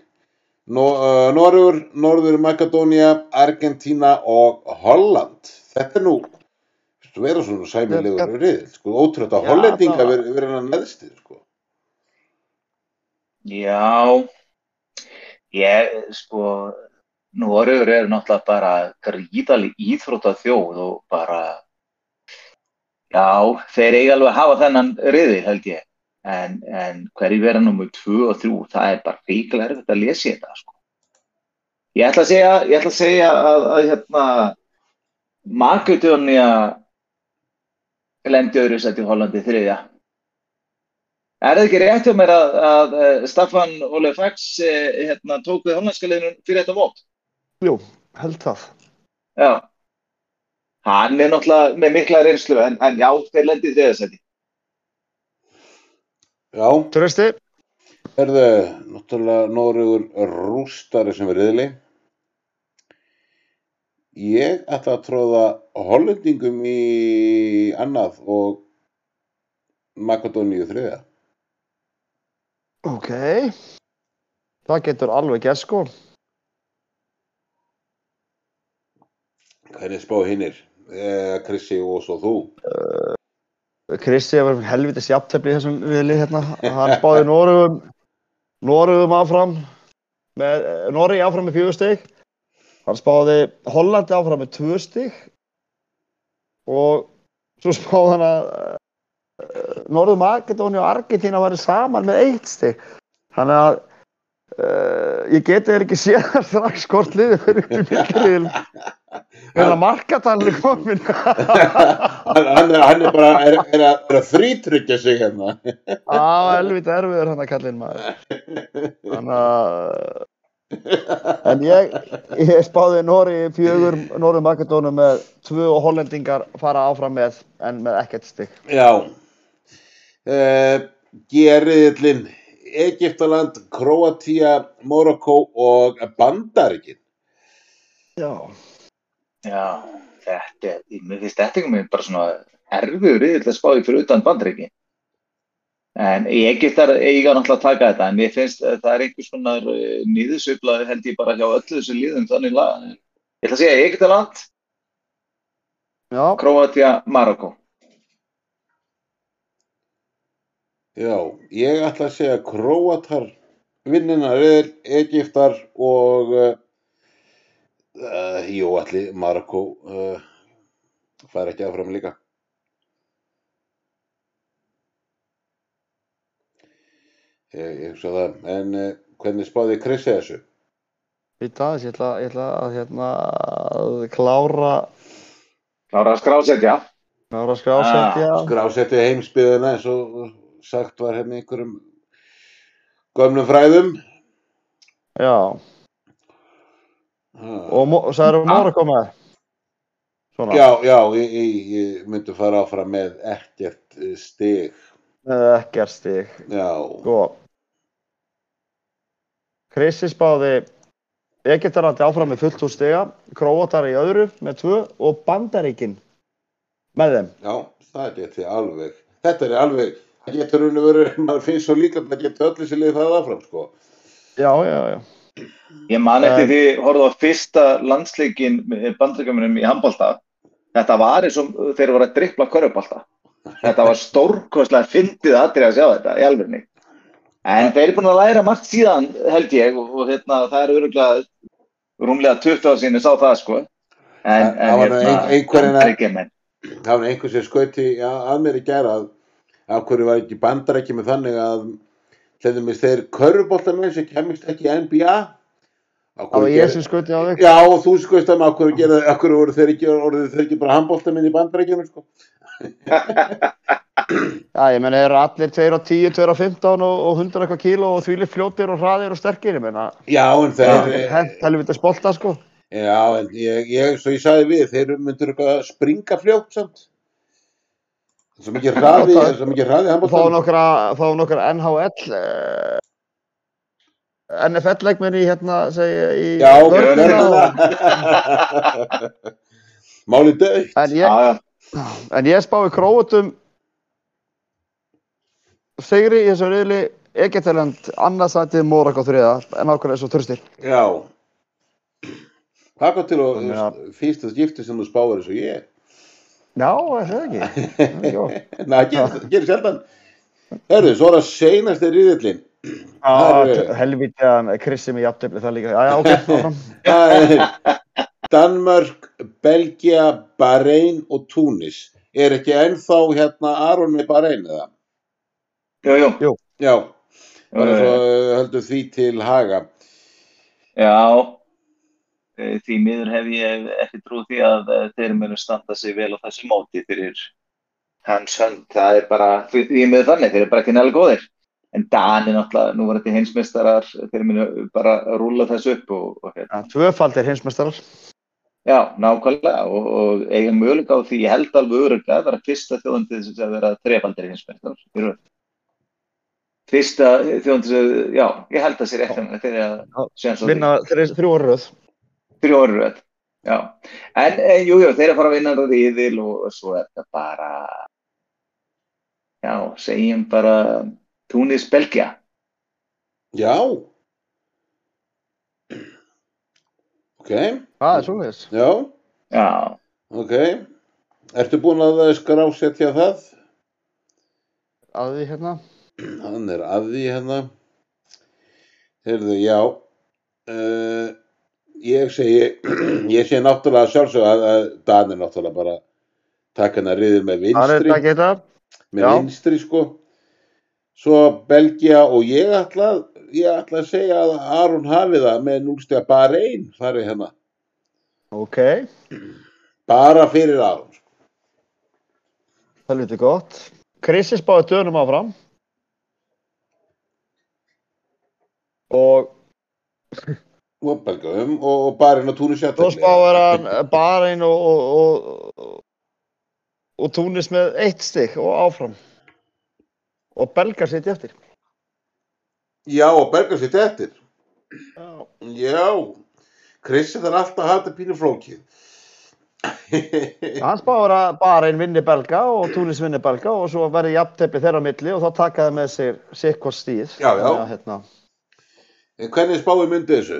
[0.69, 3.11] Uh, Norður, Norður Makedónia,
[3.45, 5.53] Argentína og Holland.
[5.75, 6.15] Þetta er nú,
[7.13, 11.13] þú vera svona sæmilegur riðil, sko, ótrútt að Já, Hollendinga það- verið vera hann neðstið,
[11.21, 11.39] sko.
[15.55, 16.71] Ég, sko,
[17.39, 18.71] Noregur er náttúrulega bara
[19.05, 21.59] gríðalig íþrótta þjóð og bara,
[23.13, 23.27] já,
[23.75, 25.85] þeir eiga alveg að hafa þennan riði, held ég.
[26.29, 30.29] En, en hverju vera nummið tvö og þrjú, það er bara ríkilega erfitt að lesa
[30.29, 30.73] þetta, sko.
[31.97, 34.25] Ég ætla að segja, ég ætla að segja að, að hérna,
[35.49, 36.49] Makedónia
[38.29, 39.77] lendi öðru sett í Hollandi þriðja.
[41.39, 45.63] Er það ekki rétt hjá mér að, að, að Staffan Ole Fax eh, hérna, tók
[45.63, 46.99] við hollandska liðinu fyrir þetta mót?
[47.63, 47.77] Jú,
[48.19, 48.65] held það.
[49.39, 49.51] Já.
[50.89, 54.19] Hann er náttúrulega með mikla reynslu en, en já, þeir lendi í þriðja seti.
[56.59, 57.31] Já, Trösti,
[58.19, 58.45] herðu,
[58.97, 61.67] náttúrulega Norður rústari sem er riðli.
[64.19, 65.43] Ég ætla að tróða
[65.87, 66.79] Hollendingum í
[67.79, 68.65] annað og
[69.95, 71.05] Makedóníu þriðja.
[72.87, 73.09] Ok.
[74.69, 75.83] Það getur alveg gert sko.
[79.69, 80.57] Hvernig spá hinnir?
[80.89, 82.35] Eh, Krissi og svo þú.
[83.97, 86.43] Kristi hefur helvitis jafntefni í þessum viðli hérna.
[86.61, 87.79] Hann spáði Norugum,
[88.65, 89.55] Norugum áfram,
[90.37, 92.03] með, Noregi áfram með fjögur stig.
[92.85, 93.37] Hann spáði
[93.69, 95.17] Hollandi áfram með tvö stig.
[96.69, 97.07] Og
[97.63, 98.45] svo spáði hann að
[99.89, 102.81] Norður Makedóni og Argentína væri saman með eitt stig.
[103.37, 103.79] Þannig að
[104.59, 108.49] uh, ég geti þér ekki séð það strax hvort liðið fyrir upp í mikilvægum.
[109.55, 110.99] Þegar markatalli komin.
[111.09, 115.55] hann, er, er bara er, er, að, er að þrítryggja sig hérna.
[116.05, 118.03] Á, helvita erfiður hann að kallinn maður.
[119.09, 120.27] Þannig að,
[121.49, 121.95] en ég,
[122.43, 127.97] ég spáði Nóri fjögur, Nóri Makedónu með tvö og hollendingar fara áfram með, en með
[128.03, 128.61] ekkert stygg.
[128.69, 128.91] Já.
[130.29, 130.89] Uh,
[131.31, 132.27] Geriðlinn
[132.69, 136.99] Egyptaland, Kroatia, Morocco og Bandaríkin.
[138.19, 138.33] Já.
[139.45, 139.65] Já,
[140.25, 142.25] þetta er, mér finnst þetta einhvern veginn bara svona
[142.79, 144.69] erfiður yfir að spáði fyrir utan bandreiki.
[145.99, 149.05] En ég get þar eiga náttúrulega að taka þetta, en mér finnst að það er
[149.07, 149.69] einhvers konar
[150.13, 152.85] nýðusöfla held ég bara hjá öllu þessu líðum þannig lag.
[153.39, 154.43] Ég ætla að segja Egyptaland,
[156.09, 156.35] Já.
[156.41, 157.53] Kroatia, Marokko.
[160.99, 161.15] Já,
[161.55, 163.29] ég ætla að segja Króatar
[163.87, 166.57] vinnina er Egyptar og uh,
[168.51, 170.17] jú, allir Marokko uh,
[171.31, 172.11] fær ekki áfram líka.
[177.55, 178.91] Ég, ég hugsa það, en uh,
[179.23, 180.41] hvernig spáði Krissi þessu?
[181.39, 183.07] Býta aðeins, ég ætla, ég ætla að hérna
[183.79, 184.73] að klára,
[185.89, 186.75] Klára að skrásetja.
[187.31, 188.29] klára að skrásetja.
[188.43, 190.27] Skrásetti heimsbyðuna eins og
[190.65, 191.77] sagt var hérna einhverjum
[193.17, 193.93] gömlum fræðum.
[195.19, 195.59] Já.
[197.39, 199.11] Og og sagður um Móra komaði.
[200.35, 200.55] Svona.
[200.55, 204.75] Já, já, ég, ég, ég myndi fara áfram með ekkert eh, stig.
[205.27, 206.29] Ekkert stig.
[206.47, 206.69] Já,
[207.01, 207.17] Sko.
[209.75, 210.61] Krissi spáði
[211.47, 213.01] Egyptalandi áfram með fullt úr stiga,
[213.37, 215.97] Króatar í öðru með tvö og Bandaríkin
[216.99, 217.29] með þeim.
[217.43, 217.53] já,
[217.93, 218.95] það geti alveg.
[219.23, 219.99] Þetta er alveg,
[220.29, 223.15] það getur unni verið, maður finnst svo líka að það getur öll þessi lið það
[223.19, 223.65] áfram, sko.
[224.39, 224.99] Já, já, já.
[225.89, 228.57] Ég man eftir En- því, horfðu á fyrsta landsleikin
[228.99, 230.17] bandreikamunum í handbólta.
[230.75, 233.03] Þetta var eins og þeir voru að drippla körfbólta.
[233.63, 236.59] Þetta var stórkostlega fyndið aðrið að sjá þetta í alvegni.
[237.49, 240.73] En þeir eru búin að læra margt síðan, held ég, og, og hérna, það er
[240.75, 241.21] öruglega
[242.09, 243.61] rúmlega 20 ára síðan ég sá það, sko.
[244.27, 245.07] En, En það var nú ein-
[245.37, 246.29] einhverjum að- Bandaríkjamenn.
[246.83, 249.07] Það var einhver sem skauti ja, að mér í gæra að
[249.69, 251.65] af hverju var ekki bandarækja með þannig að
[252.43, 255.17] hlendum við þeir körfuboltamenn sem kemist ekki í NBA.
[256.19, 257.43] Það var ég sem skuti á þig.
[257.45, 258.73] Já, og þú skoist að maður,
[259.07, 262.03] af hverju, voru þeir ekki, orðið þeir ekki bara handbóltamenn í bandarækjunum, sko.
[264.09, 267.43] Já, ég menna, þeir eru allir 2 á 10, 2 á 15 og, og 100
[267.45, 269.89] eitthvað kíló og þvílir fljótir og hraðir og sterkir, ég menna.
[270.09, 272.33] Já, en Það er hent helvita spolta, sko.
[272.73, 276.87] já, en ég, ég, svo ég sagði við, þeir myndur eitthvað springa fljótt samt.
[278.39, 280.33] Svo mikið hraði, svo mikið hraði Og fá handbóltamenn.
[280.37, 280.63] nokkra,
[280.95, 282.79] fá nokkra NHL, uh,
[284.47, 287.19] NFL-leikmenn í hérna, segja, í Já, og- görðina.
[290.09, 290.71] Máli dögt.
[290.79, 291.39] En ég.
[292.11, 293.33] En ég spái Króatum
[295.79, 296.79] Sigri í þessu riðli
[297.19, 300.81] Egyptaland annarsætið Mórak á þriða en ákveðlega svo turstir Já.
[302.79, 305.61] Hvað kom til að- fyrst að skipti sem þú spáir eins og ég?
[306.59, 308.23] Já, er það ekki Jó.
[308.71, 309.77] Nei, það gerir, sjaldan.
[310.71, 311.27] Herðu, svo er það
[311.95, 312.39] riðillin.
[313.05, 316.57] Það er- Helviti að Krissi með jafntefni það líka Já, já, ok, áfram
[316.89, 317.33] Það er
[318.33, 319.07] Danmörk,
[319.45, 320.03] Belgia,
[320.41, 321.79] Bahrein og Túnis.
[322.13, 324.67] Er ekki ennþá hérna Aron með Bahrein eða?
[325.87, 326.33] Jú, jú.
[326.59, 326.73] Já,
[327.55, 328.03] bara Jú, svo jú.
[328.03, 329.63] uh, heldur því til haga.
[330.75, 331.38] Já, Eh,
[332.65, 336.23] því miður hef ég ekki trú því að eh, þeir munu standa sig vel á
[336.23, 337.17] þessu móti fyrir
[338.07, 338.63] hans hönd.
[338.73, 341.27] Það er bara, því miður þannig, þeir eru bara ekki nægilega góðir.
[341.77, 346.31] En Dani náttúrulega, nú var þetta hinsmestarar, þeir munu bara rúla þessu upp og, og
[346.33, 346.63] hérna.
[346.63, 347.77] ja, Tvöfaldir hinsmestarar
[348.67, 352.79] Já, nákvæmlega og, og eiga möguleika á því, ég held alveg öruglega að vera fyrsta
[352.81, 355.13] þjóðandi sem að vera trefaldir röð.
[356.69, 360.73] Fyrsta þjóðandi sem, já, ég held að sér eftir þegar Já, að séðan svo vinna
[360.89, 361.69] þrjú orður röð
[362.43, 362.97] þrjú orður röð.
[363.47, 363.55] Já,
[364.19, 366.87] en e, jú, jú, þeir eru að fara að vinna þetta riðil og svo er
[366.89, 367.51] þetta bara,
[369.45, 370.55] já, segjum bara
[371.31, 372.09] Túnis Belgia.
[373.37, 373.55] Já.
[377.19, 377.31] Ok,
[377.79, 378.69] Það er svoleiðis já,
[379.29, 379.47] Já,
[380.09, 380.33] ok.
[381.37, 383.19] Ertu búin að skrásetja það?
[384.99, 385.51] að því hérna
[386.23, 387.37] Hann er að því hérna.
[389.07, 389.59] Heyrðu, já.
[390.49, 391.11] Uh,
[391.85, 392.39] ég segi,
[393.17, 395.77] ég segi náttúrulega sjálfsög að, að Dan er náttúrulega bara
[396.57, 398.15] taka hennar riðið með Það er vinstri,
[398.93, 399.11] með já.
[399.19, 399.83] vinstri sko.
[400.99, 405.61] Svo Belgia og ég ætla, að- ég ætla að segja að Aron hafi það með
[405.67, 407.29] núlstega bara einn farið hérna.
[408.35, 408.57] Ok,
[409.89, 410.89] Bara fyrir Aron.
[410.93, 411.05] sko.
[412.89, 413.55] helviti gott
[414.01, 415.31] Krissi spáði dönum áfram
[418.89, 419.29] og
[420.79, 425.59] Og Belgia um og, og bara inn á túnu svo spáði hann Bahrein og, og,
[425.59, 425.83] og,
[427.03, 428.95] og Túnis með eitt stygg og áfram
[430.39, 431.33] og belgar sitt eftir
[432.89, 434.09] Já, og berga sitt eftir.
[434.97, 435.25] Já.
[435.53, 435.89] Já,
[436.85, 438.61] Krissi þarf alltaf að hata pínu flókið.
[440.63, 444.61] Hans spáður að bara einn vinni belga og Túnis vinni belga og svo verði jafntefli
[444.63, 447.17] þeirra á milli og þá takaði með sér sikkort stíð.
[447.19, 447.49] Já, já.
[447.73, 447.99] Hérna,
[449.19, 450.39] En hvernig spáði myndi þessu?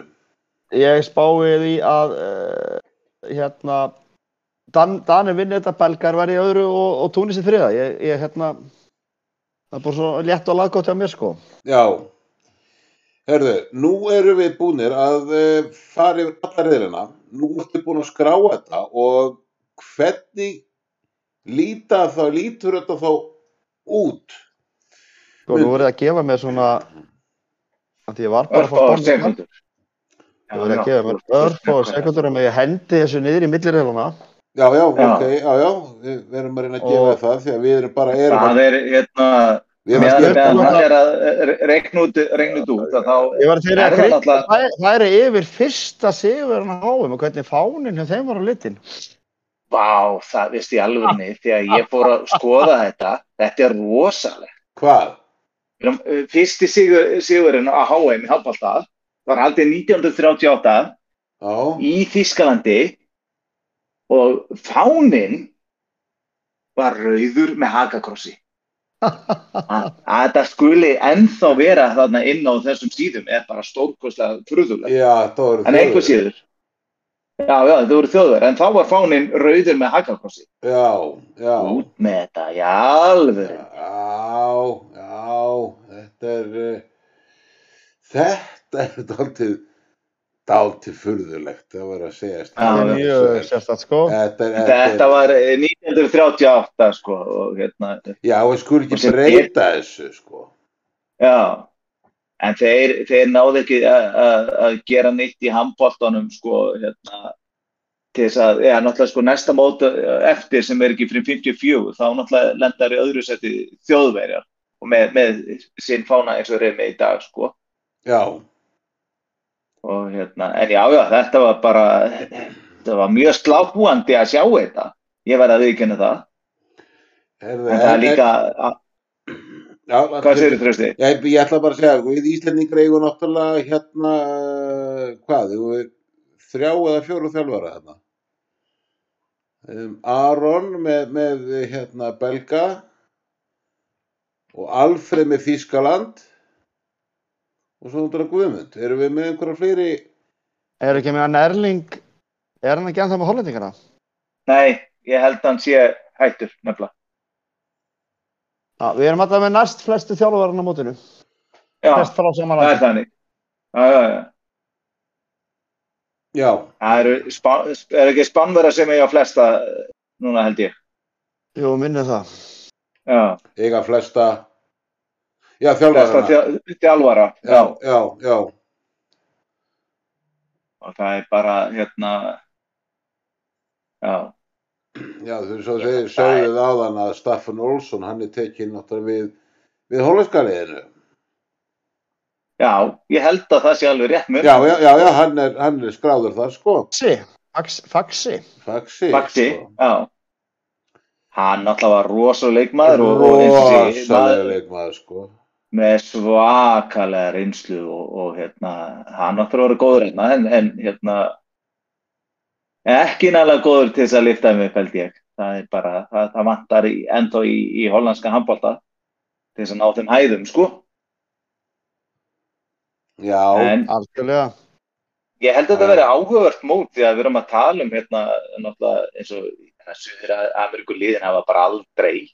[0.76, 2.78] Ég spái því að uh,
[3.30, 3.80] hérna
[4.70, 7.72] Dan, Danir vinni þetta, belgar verði í öðru og, og Túnis í þriða.
[7.74, 8.52] Ég, ég hérna,
[9.70, 11.32] það er bara svo létt og laggótt hjá mér sko.
[11.66, 11.82] Já,
[13.30, 17.06] herðu, nú erum við búnir að uh, fara yfir alla reyðina.
[17.34, 19.40] Nú ertu búin að skrá þetta og
[19.96, 20.62] hvernig
[21.50, 23.10] líta þá, lítur þetta þá
[24.04, 24.38] út?
[25.46, 26.70] Sko, nú verði að gefa mér svona,
[28.06, 29.48] að því ég var bara að fá Örfáar
[30.50, 33.50] Það verði að gefa mér örf og sekundur um að ég hendi þessu niður í
[33.54, 34.06] millirreiluna.
[34.58, 34.86] Já, já, Já.
[34.90, 35.70] ok, já, já,
[36.04, 38.78] við verðum að reyna að gefa það því að við erum bara, erum Það er,
[38.90, 43.46] hérna, að meðan meðan hann er að regna út, regna út út, að þá Ég
[43.46, 48.02] Er að það náttúrulega- það, það er yfir fyrsta sigurinn að háum og hvernig fánin
[48.02, 48.78] hjá þeim var á litin.
[49.70, 55.12] Vá, það veist í alvegni þegar ég fór að skoða þetta þetta er rosalegt hvað?
[55.86, 58.80] Uh, fyrsti sigur, sigurinn á HM í handbólta
[59.30, 60.78] var haldið 1938
[61.40, 62.80] Já, í Þískalandi
[64.12, 65.46] og fánin
[66.80, 68.34] var rauður með hakakrossi.
[69.06, 75.46] Þetta skuli ennþá vera þarna inn á þessum síðum er bara stórkostlega fröðulega já, það
[75.46, 76.38] voru en einhver síður.
[77.40, 80.44] Já, já, þau voru þjóður en þá var fánin rauður með hakakrossi.
[80.68, 80.92] Já,
[81.40, 82.74] já, út með þetta, já,
[83.14, 83.94] alveg já,
[85.00, 85.40] já,
[85.96, 86.80] þetta er, uh,
[88.12, 89.54] þetta er dálítið,
[90.50, 92.44] dálítið furðulegt, það var að segja.
[92.54, 94.02] Það er mjög sérstætt sko.
[94.14, 97.96] Þetta er, þetta var eh, 1938 sko og hérna,
[98.26, 100.46] Já, skulum Og ekki breyta þessu, sko.
[101.20, 101.66] já
[102.40, 107.34] en þeir, þeir náðu ekki að- að að gera neitt í handbóltanum sko hérna
[108.16, 111.92] til þess að, já, náttúrulega sko næsta mót eh, eftir sem er ekki fyrir 54
[112.00, 113.52] þá náttúrulega lendar í öðru seti
[113.90, 114.46] þjóðverjar
[114.82, 115.42] og með, með
[115.84, 117.52] sinn fána eins og með í dag sko
[118.08, 118.40] Já,
[119.88, 124.90] og hérna, en já, já, þetta var bara þetta var mjög slábúandi að sjá þetta
[125.30, 126.18] ég verði að viðkynna það
[127.40, 128.28] en það er líka,
[129.88, 130.90] já, hvað segir þú trösti?
[131.00, 134.14] Ég, ég ætla bara að segja, við Íslendingar eigum náttúrulega hérna,
[135.24, 135.56] hvað,
[136.50, 137.98] þrjá eða fjóru þjálfara þarna.
[139.70, 142.66] Um, Aron með, með hérna Belga
[144.56, 146.24] og Alfred með Þískaland
[147.84, 148.78] og svo náttúrulega Guðmund.
[148.80, 149.90] Erum við með einhverja fleiri?
[150.80, 152.00] Er ekki með hann Erling,
[152.64, 153.70] er hann ekki ennþá með hollendingana?
[154.50, 155.86] Nei, ég held að hann sé
[156.20, 156.94] hættur nefnilega.
[158.80, 160.94] Já, við erum alltaf með næst flestu þjálfarinn á mótinu.
[161.84, 163.10] Já, það er þannig.
[163.76, 164.20] Já, já, já.
[166.38, 166.50] Já,
[166.80, 167.52] Það eru, spá,
[167.90, 169.48] er ekki spannverða sem eiga flesta
[170.22, 170.76] núna held ég.
[171.58, 172.34] Jú, minnið það.
[173.10, 173.22] Já,
[173.58, 174.28] eiga flesta,
[175.62, 176.28] já flesta þjálfarana.
[176.30, 177.28] þjá- þjálfara.
[177.44, 178.38] Já, já, já,
[180.82, 182.12] Og það er bara, hérna,
[184.02, 184.14] já,
[185.28, 189.26] já, þú svo þeir sögðuð áðan að Staffan Olsson, hann er tekinn náttúrulega við,
[189.92, 190.86] við hólaskaliðinu.
[192.60, 192.72] já,
[193.12, 194.44] ég held að það sé alveg rétt mjög.
[194.48, 196.78] Já, já, já, já, hann er, hann er skráður þar, sko.
[196.88, 197.12] Faxi,
[197.56, 198.38] Fax- Faxi.
[198.66, 199.12] Faxi.
[199.12, 199.72] Baxi, Sko.
[199.80, 200.08] já.
[201.36, 205.30] Hann náttúrulega var rosalega leikmaður og, og eins og sé, Rosalega maður leikmaður, sko.
[205.76, 208.72] Með svakalega reynslu og, og hérna,
[209.14, 211.18] hann náttúrulega var góður hérna, en, en hérna,
[212.90, 215.18] ekki nægilega góður til þess að lifta mig, held ég.
[215.40, 218.74] Það er bara, það, það vantar í, ennþá í, í hollandska handbólta
[219.56, 220.68] til þess að ná þeim hæðum, sko.
[223.20, 224.50] Já, Algjörlega.
[225.40, 228.22] Ég held að þetta verði áhugavert mót því að við erum að tala um hérna
[228.60, 229.46] náttúrulega eins og
[230.00, 232.28] Suður Ameríku liðin hafa bara aldrei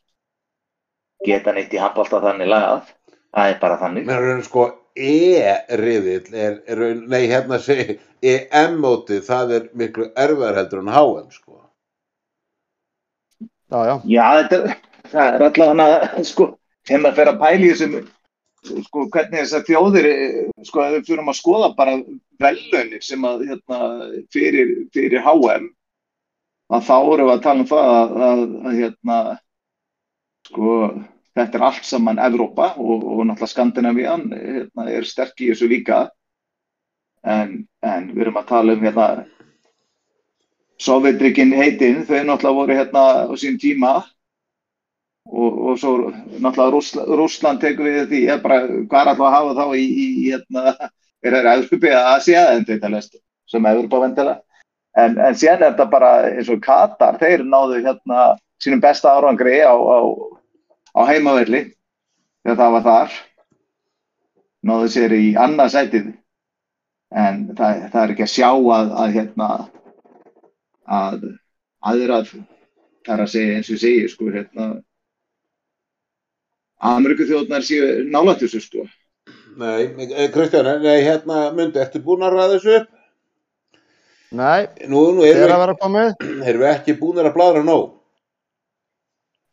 [1.26, 2.90] geta neitt í handbólta þannig lagað.
[3.36, 4.10] Það er bara þannig.
[4.26, 4.66] raun sko
[4.96, 11.26] E-riðill er, er raun, nei hérna segi EM-mótið, það er miklu erfiðar heldur en HM,
[11.36, 11.58] sko.
[13.74, 13.96] Já, já.
[14.08, 14.78] Já, þetta
[15.12, 16.48] það er allavega sko,
[16.88, 17.96] þeim að fer að pæli þessum
[18.86, 20.08] sko, hvernig þessar þjóðir
[20.66, 21.96] sko, við fyrir að skoða bara
[22.42, 23.80] velunir sem að hérna,
[24.34, 25.68] fyrir, fyrir HM
[26.74, 29.20] að þá við að tala um það að, að, að hérna
[30.50, 30.70] sko,
[31.36, 36.06] þetta er allt saman Evrópa og, og náttúrulega Skandinavían hérna, er sterk í þessu líka.
[37.26, 39.08] En, en við erum að tala um hérna
[40.82, 43.98] Sovjetrikinn heitin, þau náttúrulega voru hérna á sín tíma.
[45.26, 49.36] Og, og svo náttúrulega Rússland, Rússland tekur við því, ég bara, hvað er alltaf að
[49.36, 50.74] hafa þá í, í, hérna,
[51.26, 53.18] er það Európi eða Asia, en þetta lest,
[53.50, 54.36] sem Európa vendela,
[55.02, 58.28] en, en síðan er þetta bara eins og Katar, þeir náðu hérna
[58.62, 59.98] sínum besta árangri á, á,
[60.96, 61.62] á heimaverli,
[62.46, 63.16] þegar það var þar,
[64.66, 66.12] náðu sér í annarsætið,
[67.16, 69.50] en það, það er ekki að sjá að, að hérna,
[71.00, 71.30] að
[71.86, 72.30] aðrar,
[73.06, 74.70] það er að segja eins og segi, sko, hérna,
[76.86, 78.84] Ameríku þjóðnar séu nálægt þessu sko.
[79.58, 82.90] Nei, eh, Kristján, nei, hérna, myndi, ertu búin að ræða þessu upp?
[84.36, 86.12] Nei, Nú, nú er erum að við, komið.
[86.44, 87.95] erum við ekki búin að bladra nóg.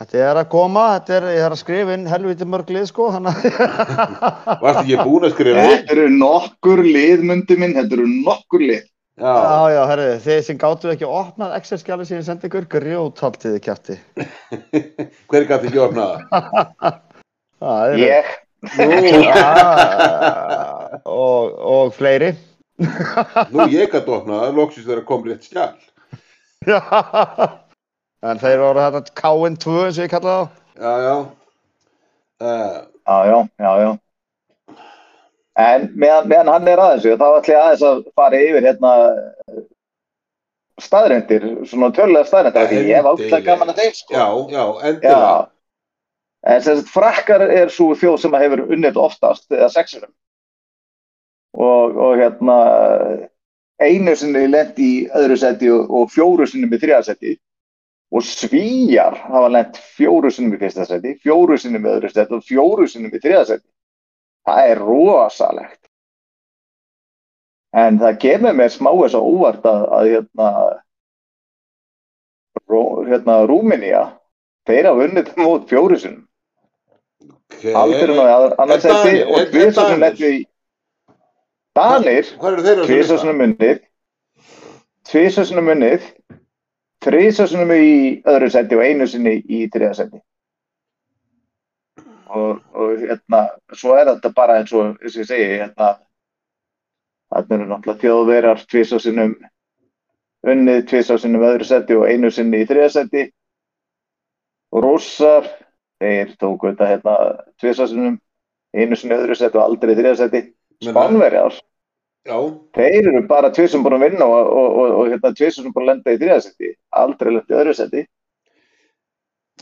[0.02, 3.04] Þetta er að koma, þetta er, ég er að skrifa inn helviti mörg lið sko,
[3.14, 3.28] að...
[4.58, 5.66] Varst ekki búin að skrifa?
[5.68, 8.82] Þetta eru nokkur lið, myndi minn, þetta eru nokkur lið.
[9.22, 12.66] Já, Já, já, herri, þið sem gáttu ekki að opnað Excel-skjali sem ég sendi ykkur,
[12.72, 13.98] grjóthaldiði kjæfti.
[15.30, 16.98] hver gæti ekki opnað það?
[17.62, 18.00] Það er...
[18.02, 18.32] Ég,
[18.62, 18.88] Nú,
[19.30, 22.32] Já, og, og fleiri.
[23.54, 25.74] nú ég gæti opnað það, loksist þeirra kom rétt skjál.
[26.66, 26.78] Já,
[28.22, 30.62] en þeir voru þetta KN2 eins og ég kalla þá.
[30.82, 31.16] Já, já.
[32.42, 33.92] Uh, já, já, já, já.
[35.62, 38.92] En meðan, meðan hann er aðeins, þá ætlum ég aðeins að fara yfir hérna
[40.80, 44.14] staðrendir, svona tölulega staðrendir, því ég hef ákveðlega gaman að þeim sko.
[44.16, 45.34] já, já, endilega.
[45.34, 45.50] Já.
[46.42, 50.10] En sem sagt, frakkar er svo þjóð sem hefur unnið oftast, eða sexunum.
[51.52, 52.56] Og, og hérna,
[53.82, 57.36] einu sinni lent í öðru seti og, og fjóru sinni í þriða seti.
[58.12, 62.44] Og svíjar hafa lent fjóru sinni í fyrsta seti, fjóru sinni í öðru seti og
[62.44, 63.64] fjóru sinni í þriða seti.
[64.46, 65.80] Það er rosalegt.
[67.72, 70.48] En það kemur mér smá þess að óvart að, að hérna,
[72.68, 74.02] Ró, hérna Rúmenía,
[74.68, 76.22] þeir hafa unnið það mót fjóru sinni.
[77.52, 77.72] Okay.
[77.76, 80.02] Aldrei náðu annars seti og en tvisar sem Danir?
[80.04, 80.38] lett við
[81.76, 82.52] Danir, Hvað
[87.02, 90.20] sem í öðru seti og einu sinni í þriða seti
[92.32, 93.42] og, og hérna
[93.76, 95.96] svo er þetta bara eins og eins og ég segi hérna
[97.32, 99.34] þarna eru náttúrulega þjóðverjar tvisar sinnum
[100.52, 103.26] unnið tvisar sinnum öðru seti og einu sinni í þriða seti
[104.72, 105.48] og rússar
[106.02, 107.16] þeir tóku þetta hérna
[107.60, 108.18] tvisar sinnum
[108.72, 110.42] einu sinni í öðru seti og aldrei í þriða seti
[110.82, 111.54] Spánverjar,
[112.22, 112.36] Já,
[112.78, 115.90] þeir eru bara tvisum búin að vinna og, og, og, og hérna tvisum búin að
[115.90, 116.68] lenda í þriðasetti,
[117.02, 118.02] aldrei lenda í öðru seti.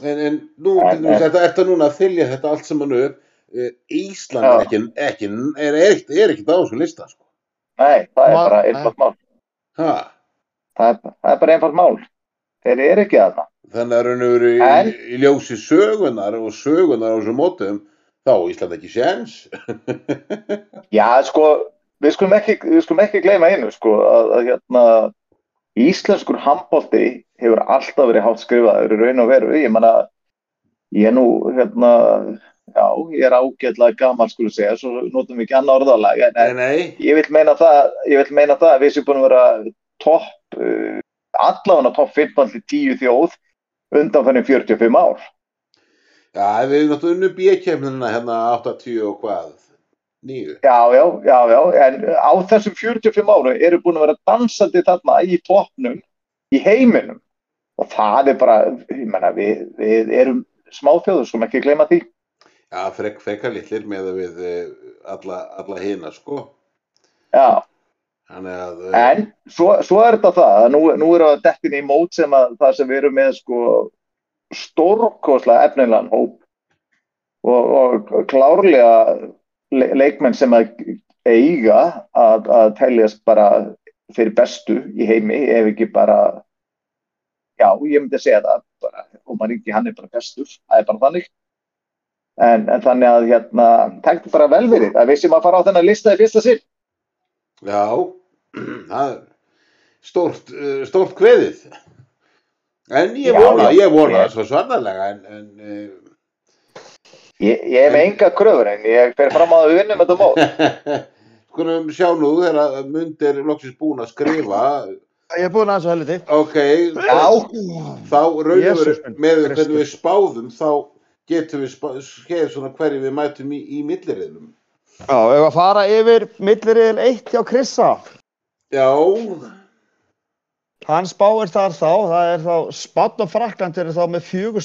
[0.03, 3.19] en, en nú, En- til dæmis, þetta ertu núna að þylja þetta allt saman upp.
[3.51, 4.51] Eh, Ísland Já.
[4.53, 7.25] er ekki, ekki, er, er, er ekki á þessu lista, sko.
[7.81, 9.15] Nei, það er Ma- bara einfalt mál.
[9.81, 9.95] Ha,
[10.79, 11.97] Það er, það er bara einfalt mál.
[12.65, 13.47] Þeir eru ekki aðna.
[13.75, 17.81] þannig að raun og veru í, En- í ljósi sögunar og sögunar á þessu mótum,
[18.27, 19.35] þá á Ísland ekki séns.
[20.97, 21.49] Já, sko,
[22.05, 24.85] við skulum ekki, við skulum ekki gleyma einu, sko, að, að hérna,
[25.81, 27.05] íslenskur handbólti
[27.41, 29.53] hefur alltaf verið hátt skrifaður í raun og veru.
[29.57, 29.93] Ég manna,
[30.97, 31.27] ég er nú,
[31.57, 31.93] hérna,
[32.75, 36.57] já, ég er ágætlega gammal, skulle segja, svo notum við ekki annað orðalag, en, Nei,
[36.59, 39.45] nei, ég vil meina það, ég vil meina það að við séum búin að vera
[40.03, 40.99] topp, uh,
[41.41, 43.39] allavega topp 15 til 10 þjóð
[44.01, 45.29] undan fyrir 45 ár.
[46.35, 49.51] já, við erum náttúrulega unnu bíkjefnina hérna 80 og hvað,
[50.27, 50.59] nýju.
[50.64, 55.18] Já, já, já, já, en á þessum 45 áru eru búin að vera dansandi þarna
[55.25, 55.99] í toppnum
[56.51, 57.21] í heiminum
[57.81, 58.57] og það er bara,
[58.93, 60.45] ég menna, við, við erum
[60.75, 62.03] smáþjóður, skulum ekki gleyma því.
[62.71, 64.66] Já, frek, frekar litlir með við eh,
[65.11, 66.45] alla, alla hina, sko.
[67.35, 67.62] Já,
[68.31, 71.83] að, eh, en svo, svo er þetta það, að nú, nú erum við dettin í
[71.87, 73.64] mót sem að það sem við erum með sko
[74.55, 76.37] stórkoslega efnilegan hóp
[77.47, 78.93] og, og klárlega
[79.71, 80.71] le leikmenn sem að
[81.29, 81.81] eiga
[82.16, 83.45] að, að teljast bara
[84.16, 86.16] fyrir bestu í heimi ef ekki bara
[87.61, 90.79] já, ég myndi að segja það bara, og maður ekki, hann er bara bestur það
[90.81, 91.29] er bara þannig
[92.41, 93.66] en, en þannig að hérna,
[94.07, 96.43] tektu bara vel við þig að við sem að fara á þennan lista í fyrsta
[96.47, 96.62] sinn
[97.68, 97.85] já,
[98.91, 99.18] það er
[100.01, 101.59] stórt, eh, stórt kveðið.
[102.91, 105.91] En ég Já, vona, já, ég vona ég- svo sannarlega, en, en eh,
[107.41, 111.07] Ég, ég hef enga kröfur en ég fer fram að við vinnum þetta mót.
[111.51, 114.64] Skulum sjá nú þegar mundir loksins búin að skrifa
[115.38, 116.16] Ég er búinn að þessu helviti.
[116.34, 116.57] ok,
[118.11, 120.70] þá raun og veru Jesús minn, með hvernig við spáðum þá
[121.30, 124.49] getum við spá, skeið svona hverju við mætum í, í milliriðlum
[125.01, 127.91] Já, ef að fara yfir milliriðil 1 hjá Krissa.
[128.74, 128.91] já,
[130.88, 134.64] Hann spáir þar þá, það er þá, Spánn og Frakland eru þá með fjögur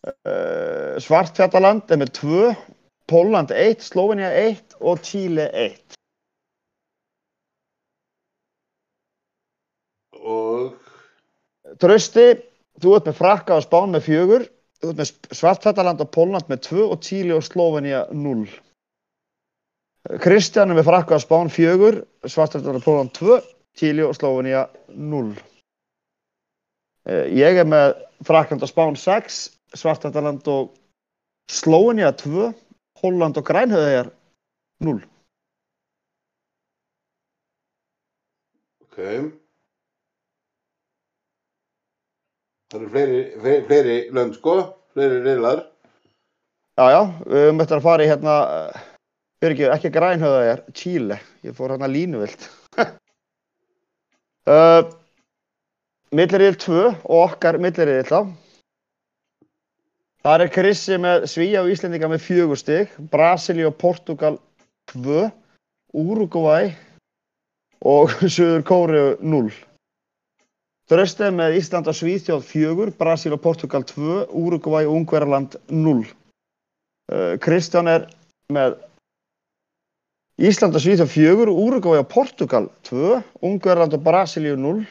[0.00, 0.14] stig.
[0.24, 2.54] Uh, Svartfjallaland er með 2,
[3.10, 5.96] Pólland 1, Slovenia 1 og Chile 1.
[10.20, 10.76] Og
[11.80, 12.34] Trausti,
[12.80, 14.40] þú ert með Frakka og Spán með 4,
[14.80, 18.48] þú ert með Svartfjallaland og Pólland með 2 og Chile og Slovenia 0.
[20.20, 23.40] Kristján er með Frakka og Spán 4, Svartfjallaland og Pólland 2,
[23.76, 25.34] Chile og Slovenia 0.
[27.08, 27.96] Uh, ég er með
[28.28, 30.74] Frakland og Spán 6, Svartfjallaland og
[31.50, 32.50] Slovenia 2,
[33.02, 34.10] Holland og Grænhöðegar
[34.80, 35.00] 0.
[39.00, 39.32] ok.
[42.70, 44.54] Það eru fleiri, fleiri, fleiri lönd sko,
[44.94, 45.64] fleiri riðlar.
[46.78, 48.34] Já, já, við eftir að fara í hérna,
[49.42, 52.46] fyrir ekki, grænhöðaðjar, Chile, ég fór hérna línuvilt.
[54.52, 54.82] uh,
[56.14, 58.20] milliriðil 2 og okkar milliriðil þá.
[60.20, 64.36] Þar er Krissi með Svíja og Íslendinga með fjögur stig, Brasili og Portugal
[64.92, 65.30] 2,
[65.96, 66.74] Uruguay
[67.88, 69.48] og Suður Kóru 0.
[70.90, 76.04] Þröst er með Ísland og Svíþjóð 4, Brasil og Portugal 2, Uruguay og Ungverjaland 0.
[77.10, 78.08] Uh, Kristján er
[78.52, 78.76] með
[80.36, 84.84] Ísland og Svíþjóð 4, Uruguay og Portugal 2, Ungverjaland og Brasilíu 0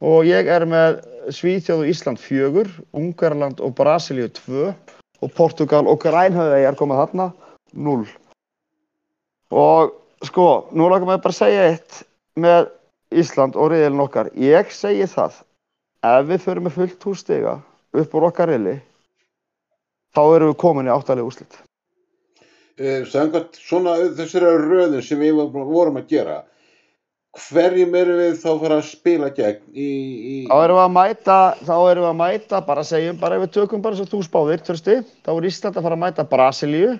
[0.00, 1.00] og ég er með
[1.34, 2.64] Svíþjóð og Ísland 4,
[2.96, 4.66] Ungverjaland og Brasilíu 2
[5.20, 7.30] og Portugal og Grænhöðei er komað þarna
[7.72, 8.04] 0
[9.50, 12.02] og sko, nú langar maður bara að segja eitt
[12.40, 12.68] með
[13.10, 14.30] Ísland og riðilin okkar.
[14.38, 15.40] Ég segi það
[16.06, 17.56] ef við förum með fullt hússtiga
[17.90, 18.76] upp úr okkar riðli
[20.14, 21.58] þá erum við komin í áttalega úrslit.
[22.80, 26.38] Eh, Samkvæmt svona þessari röðun sem við vorum að gera,
[27.38, 29.86] hverjum erum við þá að fara að spila gegn í...
[29.86, 30.34] í...
[30.50, 33.52] þá erum við að mæta þá erum við að mæta, bara segjum bara ef við
[33.54, 36.96] tökum bara svo þú spáðir, þurfti þá er Ísland að fara að mæta Brasilíu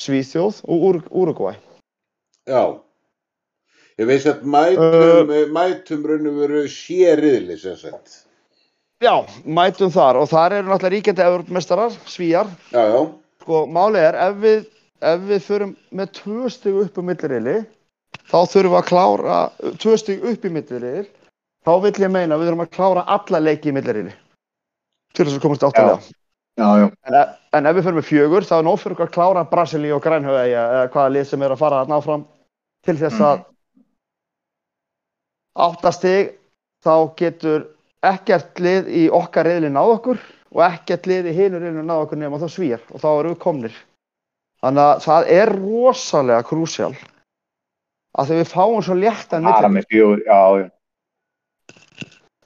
[0.00, 1.54] Svíþjóð og Úrugvæ
[2.48, 2.80] Já.
[4.00, 8.22] Ég veist að mætum, uh, mætum raun og veru sériðli sem sagt.
[9.00, 13.00] já, mætum þar og þar eru náttúrulega ríkjandi Evropamestarar, Svíjar Já, já.
[13.40, 14.64] sko, máli er ef við,
[15.00, 17.60] ef við förum með tvö stig upp á millirili
[18.30, 19.40] þá þurfum við að klára
[19.82, 21.04] tvö stig upp í millirili
[21.66, 24.14] þá vill ég meina við þurfum að klára alla leiki í millirili
[25.14, 26.00] til þess að komast áttalega
[26.60, 26.86] Já, já.
[27.06, 29.44] en, e- en ef við förum með fjögur þá er nóg fyrir okkur að klára
[29.48, 32.24] Brasilíu og Grænhöfæja eða hvaða lið sem er að fara að ná fram
[32.84, 33.44] til þess að
[35.66, 36.34] áttastig
[36.84, 37.64] þá getur
[38.10, 40.20] ekkert lið í okkar reyðli náð okkur
[40.50, 43.40] og ekkert lið í hinur reyðli náð okkur nema þá svíjar og þá erum við
[43.44, 43.74] komnir.
[44.60, 46.92] Þannig að það er rosalega krúsjál
[48.18, 51.76] að þegar við fáum svo léttan Bara milli með fjögur, já, já.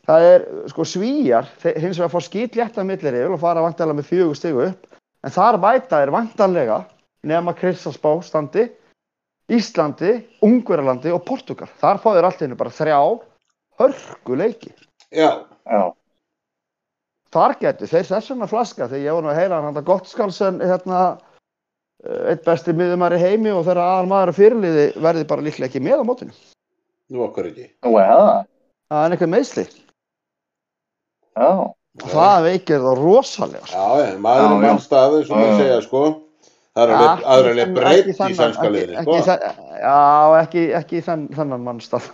[0.05, 4.11] það er sko svíjar þeir- hins vegar fá skýt léttan milli og fara vantanlega með
[4.11, 4.87] fjögur stigu upp.
[5.25, 6.85] En þar mæta er vantanlega
[7.25, 8.69] nema Kristansbá standi
[9.49, 13.01] Íslandi, Ungverjalandi og Portugal þar fá þeir allt í einu bara þrjá
[13.79, 14.71] hörkuleiki.
[15.13, 15.93] Já, já.
[17.35, 21.01] þar getur þeir þess vegna flaska þegar ég var nú að heyra hann Gottskálsen hérna
[22.05, 25.71] eh, eitt besti miðumar í heimi og þegar aðal maður að fyrirliði verði bara líklega
[25.71, 26.37] ekki með á mótinu
[27.13, 27.69] nú okkur ekki.
[27.85, 28.45] Nú er það.
[28.91, 29.65] það er einhver meðsli
[31.35, 31.49] Já.
[32.03, 33.67] og það veikir það rosalega.
[33.71, 34.63] Já, en maður er já.
[34.65, 35.59] mann staðu, sem maður já.
[35.63, 36.05] segja, sko.
[36.75, 39.35] Það er Ja, alveg, er alveg breytt í sænska ekki sko.
[39.79, 39.99] Já,
[40.41, 42.09] ekki, ekki þann, þannan mannstaf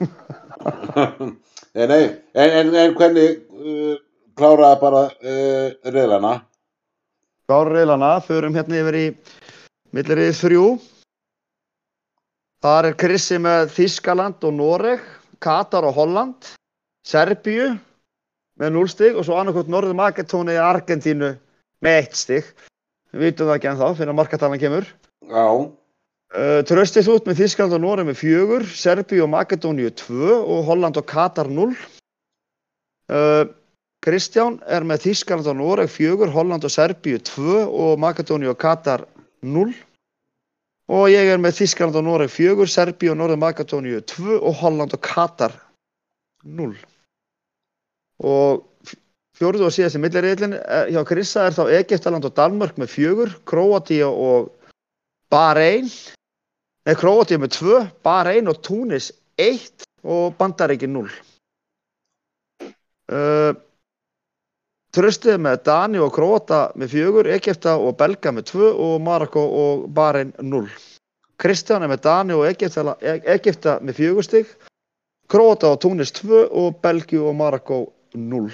[1.76, 2.02] nei, nei,
[2.34, 3.94] en, en, en hvernig uh,
[4.36, 6.34] kláraði bara uh, riðlana?
[7.50, 9.06] Gáru reylana, förum hérna yfir í
[9.96, 10.64] millirið þrjú.
[12.60, 15.04] Þar er Krissi með Þískaland og Noreg,
[15.40, 16.50] Katar og Holland,
[17.06, 17.72] Serbíu
[18.60, 21.32] með 0 stig og svo annarkot Norður Maketóni í Argentínu
[21.80, 22.50] með 1 stig.
[23.10, 24.90] Við vitum það ekki ennþá fyrir að markatalan kemur.
[25.30, 25.46] Já,
[26.30, 31.00] Uh, Tröstið út með Þískaland og Noreg með 4, Serbíu og Makedóníu 2 og Holland
[31.00, 31.72] og Katar 0.
[33.10, 33.50] Uh,
[33.98, 39.02] Kristján er með Þískaland og Noreg 4, Holland og Serbíu 2 og Makedóníu og Katar
[39.02, 39.19] 0.
[40.90, 44.96] Og ég er með Þískaland og Noreg 4, Serbíu og Norður Makedóníu 2 og Holland
[44.96, 45.54] og Katar
[46.42, 46.72] 0.
[48.26, 48.64] Og
[49.38, 50.56] fjórðu og síðast í milliriðlinn
[50.92, 54.50] hjá Krissa er þá Egyptaland og Danmörk með 4, Króatíu og
[55.30, 55.88] Bahrein
[56.88, 61.10] Nei, Króatíu með 2, Bahrein og Túnis 1 og Bandaríki 0.
[63.10, 63.52] Uh,
[64.96, 69.84] Tröstið með Dani og Króata með 4, Egypta og Belga með 2 og Marokko og
[69.94, 70.64] Bahrein 0.
[71.40, 72.96] Kristján er með Dani og Egypta,
[73.36, 74.50] Egypta með 4 stig,
[75.30, 77.84] Króata og Túnis 2 og Belgi og Marokko
[78.18, 78.50] 0.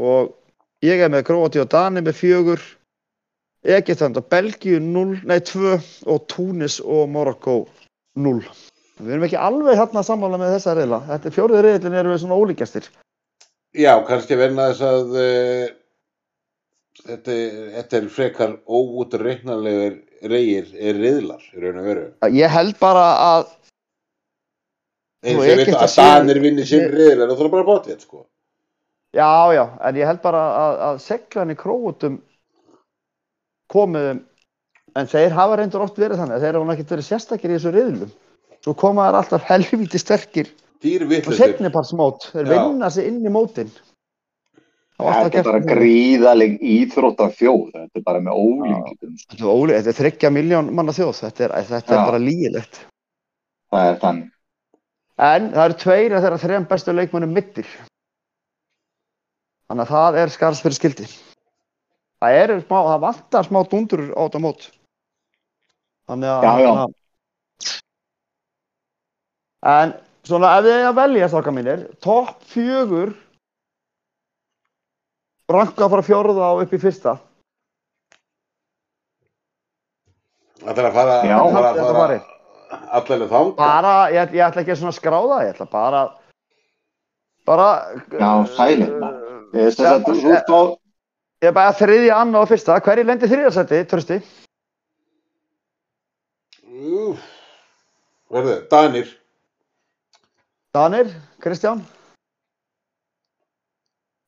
[0.00, 0.36] Og
[0.80, 2.60] Ég er með Króati og Dani með fjögur.
[3.60, 5.74] Egyptaland og Belgíu 0, nei 2
[6.08, 7.56] og Túnis og Morocco
[8.16, 8.38] 0.
[8.96, 11.02] Við erum ekki alveg hérna sammála með þessa reyla.
[11.10, 12.88] Þetta er fjórið reyðlinn erum við svona ólíkjastir.
[13.76, 15.66] Já, kannski verna þess að uh,
[17.04, 17.36] þetta,
[17.76, 20.00] þetta er frekar óútreiknarlegur
[20.30, 22.06] reyir er riðlar í raun og veru.
[22.34, 23.48] Ég held bara að
[25.20, 28.24] Eins og ég veit að Danir vinni sinn riðlar og það er bara bótið, sko.
[29.12, 32.18] Já, já, en ég held bara að, að seglan í króutum
[33.70, 34.22] komuðum,
[34.96, 37.74] en þeir hafa reyndur oft verið þannig að þeir hafa ekkert verið sérstakir í þessu
[37.74, 38.14] riðlum.
[38.64, 40.50] Svo koma þær alltaf helvíti sterkir
[40.80, 41.52] Dýr og vitlusir.
[41.52, 43.70] setniparsmót, þeir vinna sig inn í mótin.
[45.00, 47.70] Þetta er bara gríðaleg íþrótta þjóð.
[47.74, 49.14] Þetta er bara með ólíkitum.
[49.16, 49.30] sko.
[49.32, 52.82] Þetta er óli, þetta er þryggja miljón manna þjóð, þetta er, þetta er bara lígilegt.
[53.70, 54.28] Það er þannig.
[55.20, 57.72] En það eru tveir af þeirra þrejum bestu leikmönnum mittir.
[59.68, 61.08] Þannig að það er skars fyrir skildi.
[62.20, 64.68] Það eru smá, það vantar smá dundur á þetta mót.
[66.08, 66.42] Þannig að...
[66.44, 66.72] Já, já.
[69.70, 69.92] En
[70.26, 73.14] svona ef þið eiga að velja stráka mínir, topp fjögur
[75.50, 77.16] ranka frá fjórða og upp í fyrsta.
[80.60, 81.36] Það er að fara, Já.
[81.40, 82.18] að fara, Þetta að fara
[82.90, 83.54] allavega þanga.
[83.58, 86.02] Bara, ég, ég ætla ekki að skráða, ég ætla bara
[87.50, 87.68] bara...
[88.12, 89.40] Já, sælir, maður.
[89.56, 90.76] Ég.
[91.40, 92.76] Ég er bara þriðja, annað og fyrsta.
[92.84, 94.18] Hverju lendi þriðarsætti, trösti?
[96.70, 97.24] Úf.
[98.30, 99.08] Verðu, Danir.
[100.74, 101.08] Danir,
[101.42, 101.80] Kristján?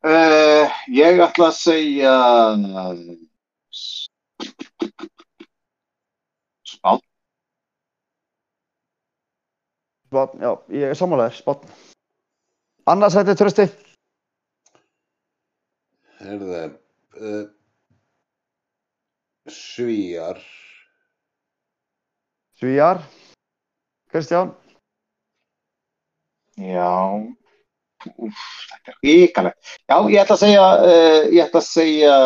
[0.02, 2.14] Uh, ég ætla að segja...
[6.66, 7.04] Spátt.
[10.10, 11.70] Spotn, já, ég er sammálaður, spotn.
[12.90, 13.68] Annarsætti, trösti?
[16.18, 16.64] Herðu,
[17.22, 17.46] uh,
[19.46, 20.42] Svíjar.
[22.58, 23.06] Svíjar?
[24.10, 24.50] Kristján?
[26.62, 26.92] Já.
[28.18, 28.40] Úf,
[28.70, 29.72] þetta er ríkalegt.
[29.90, 30.64] Já, ég ætla að segja...
[30.82, 32.16] Uh, ég ætla að segja...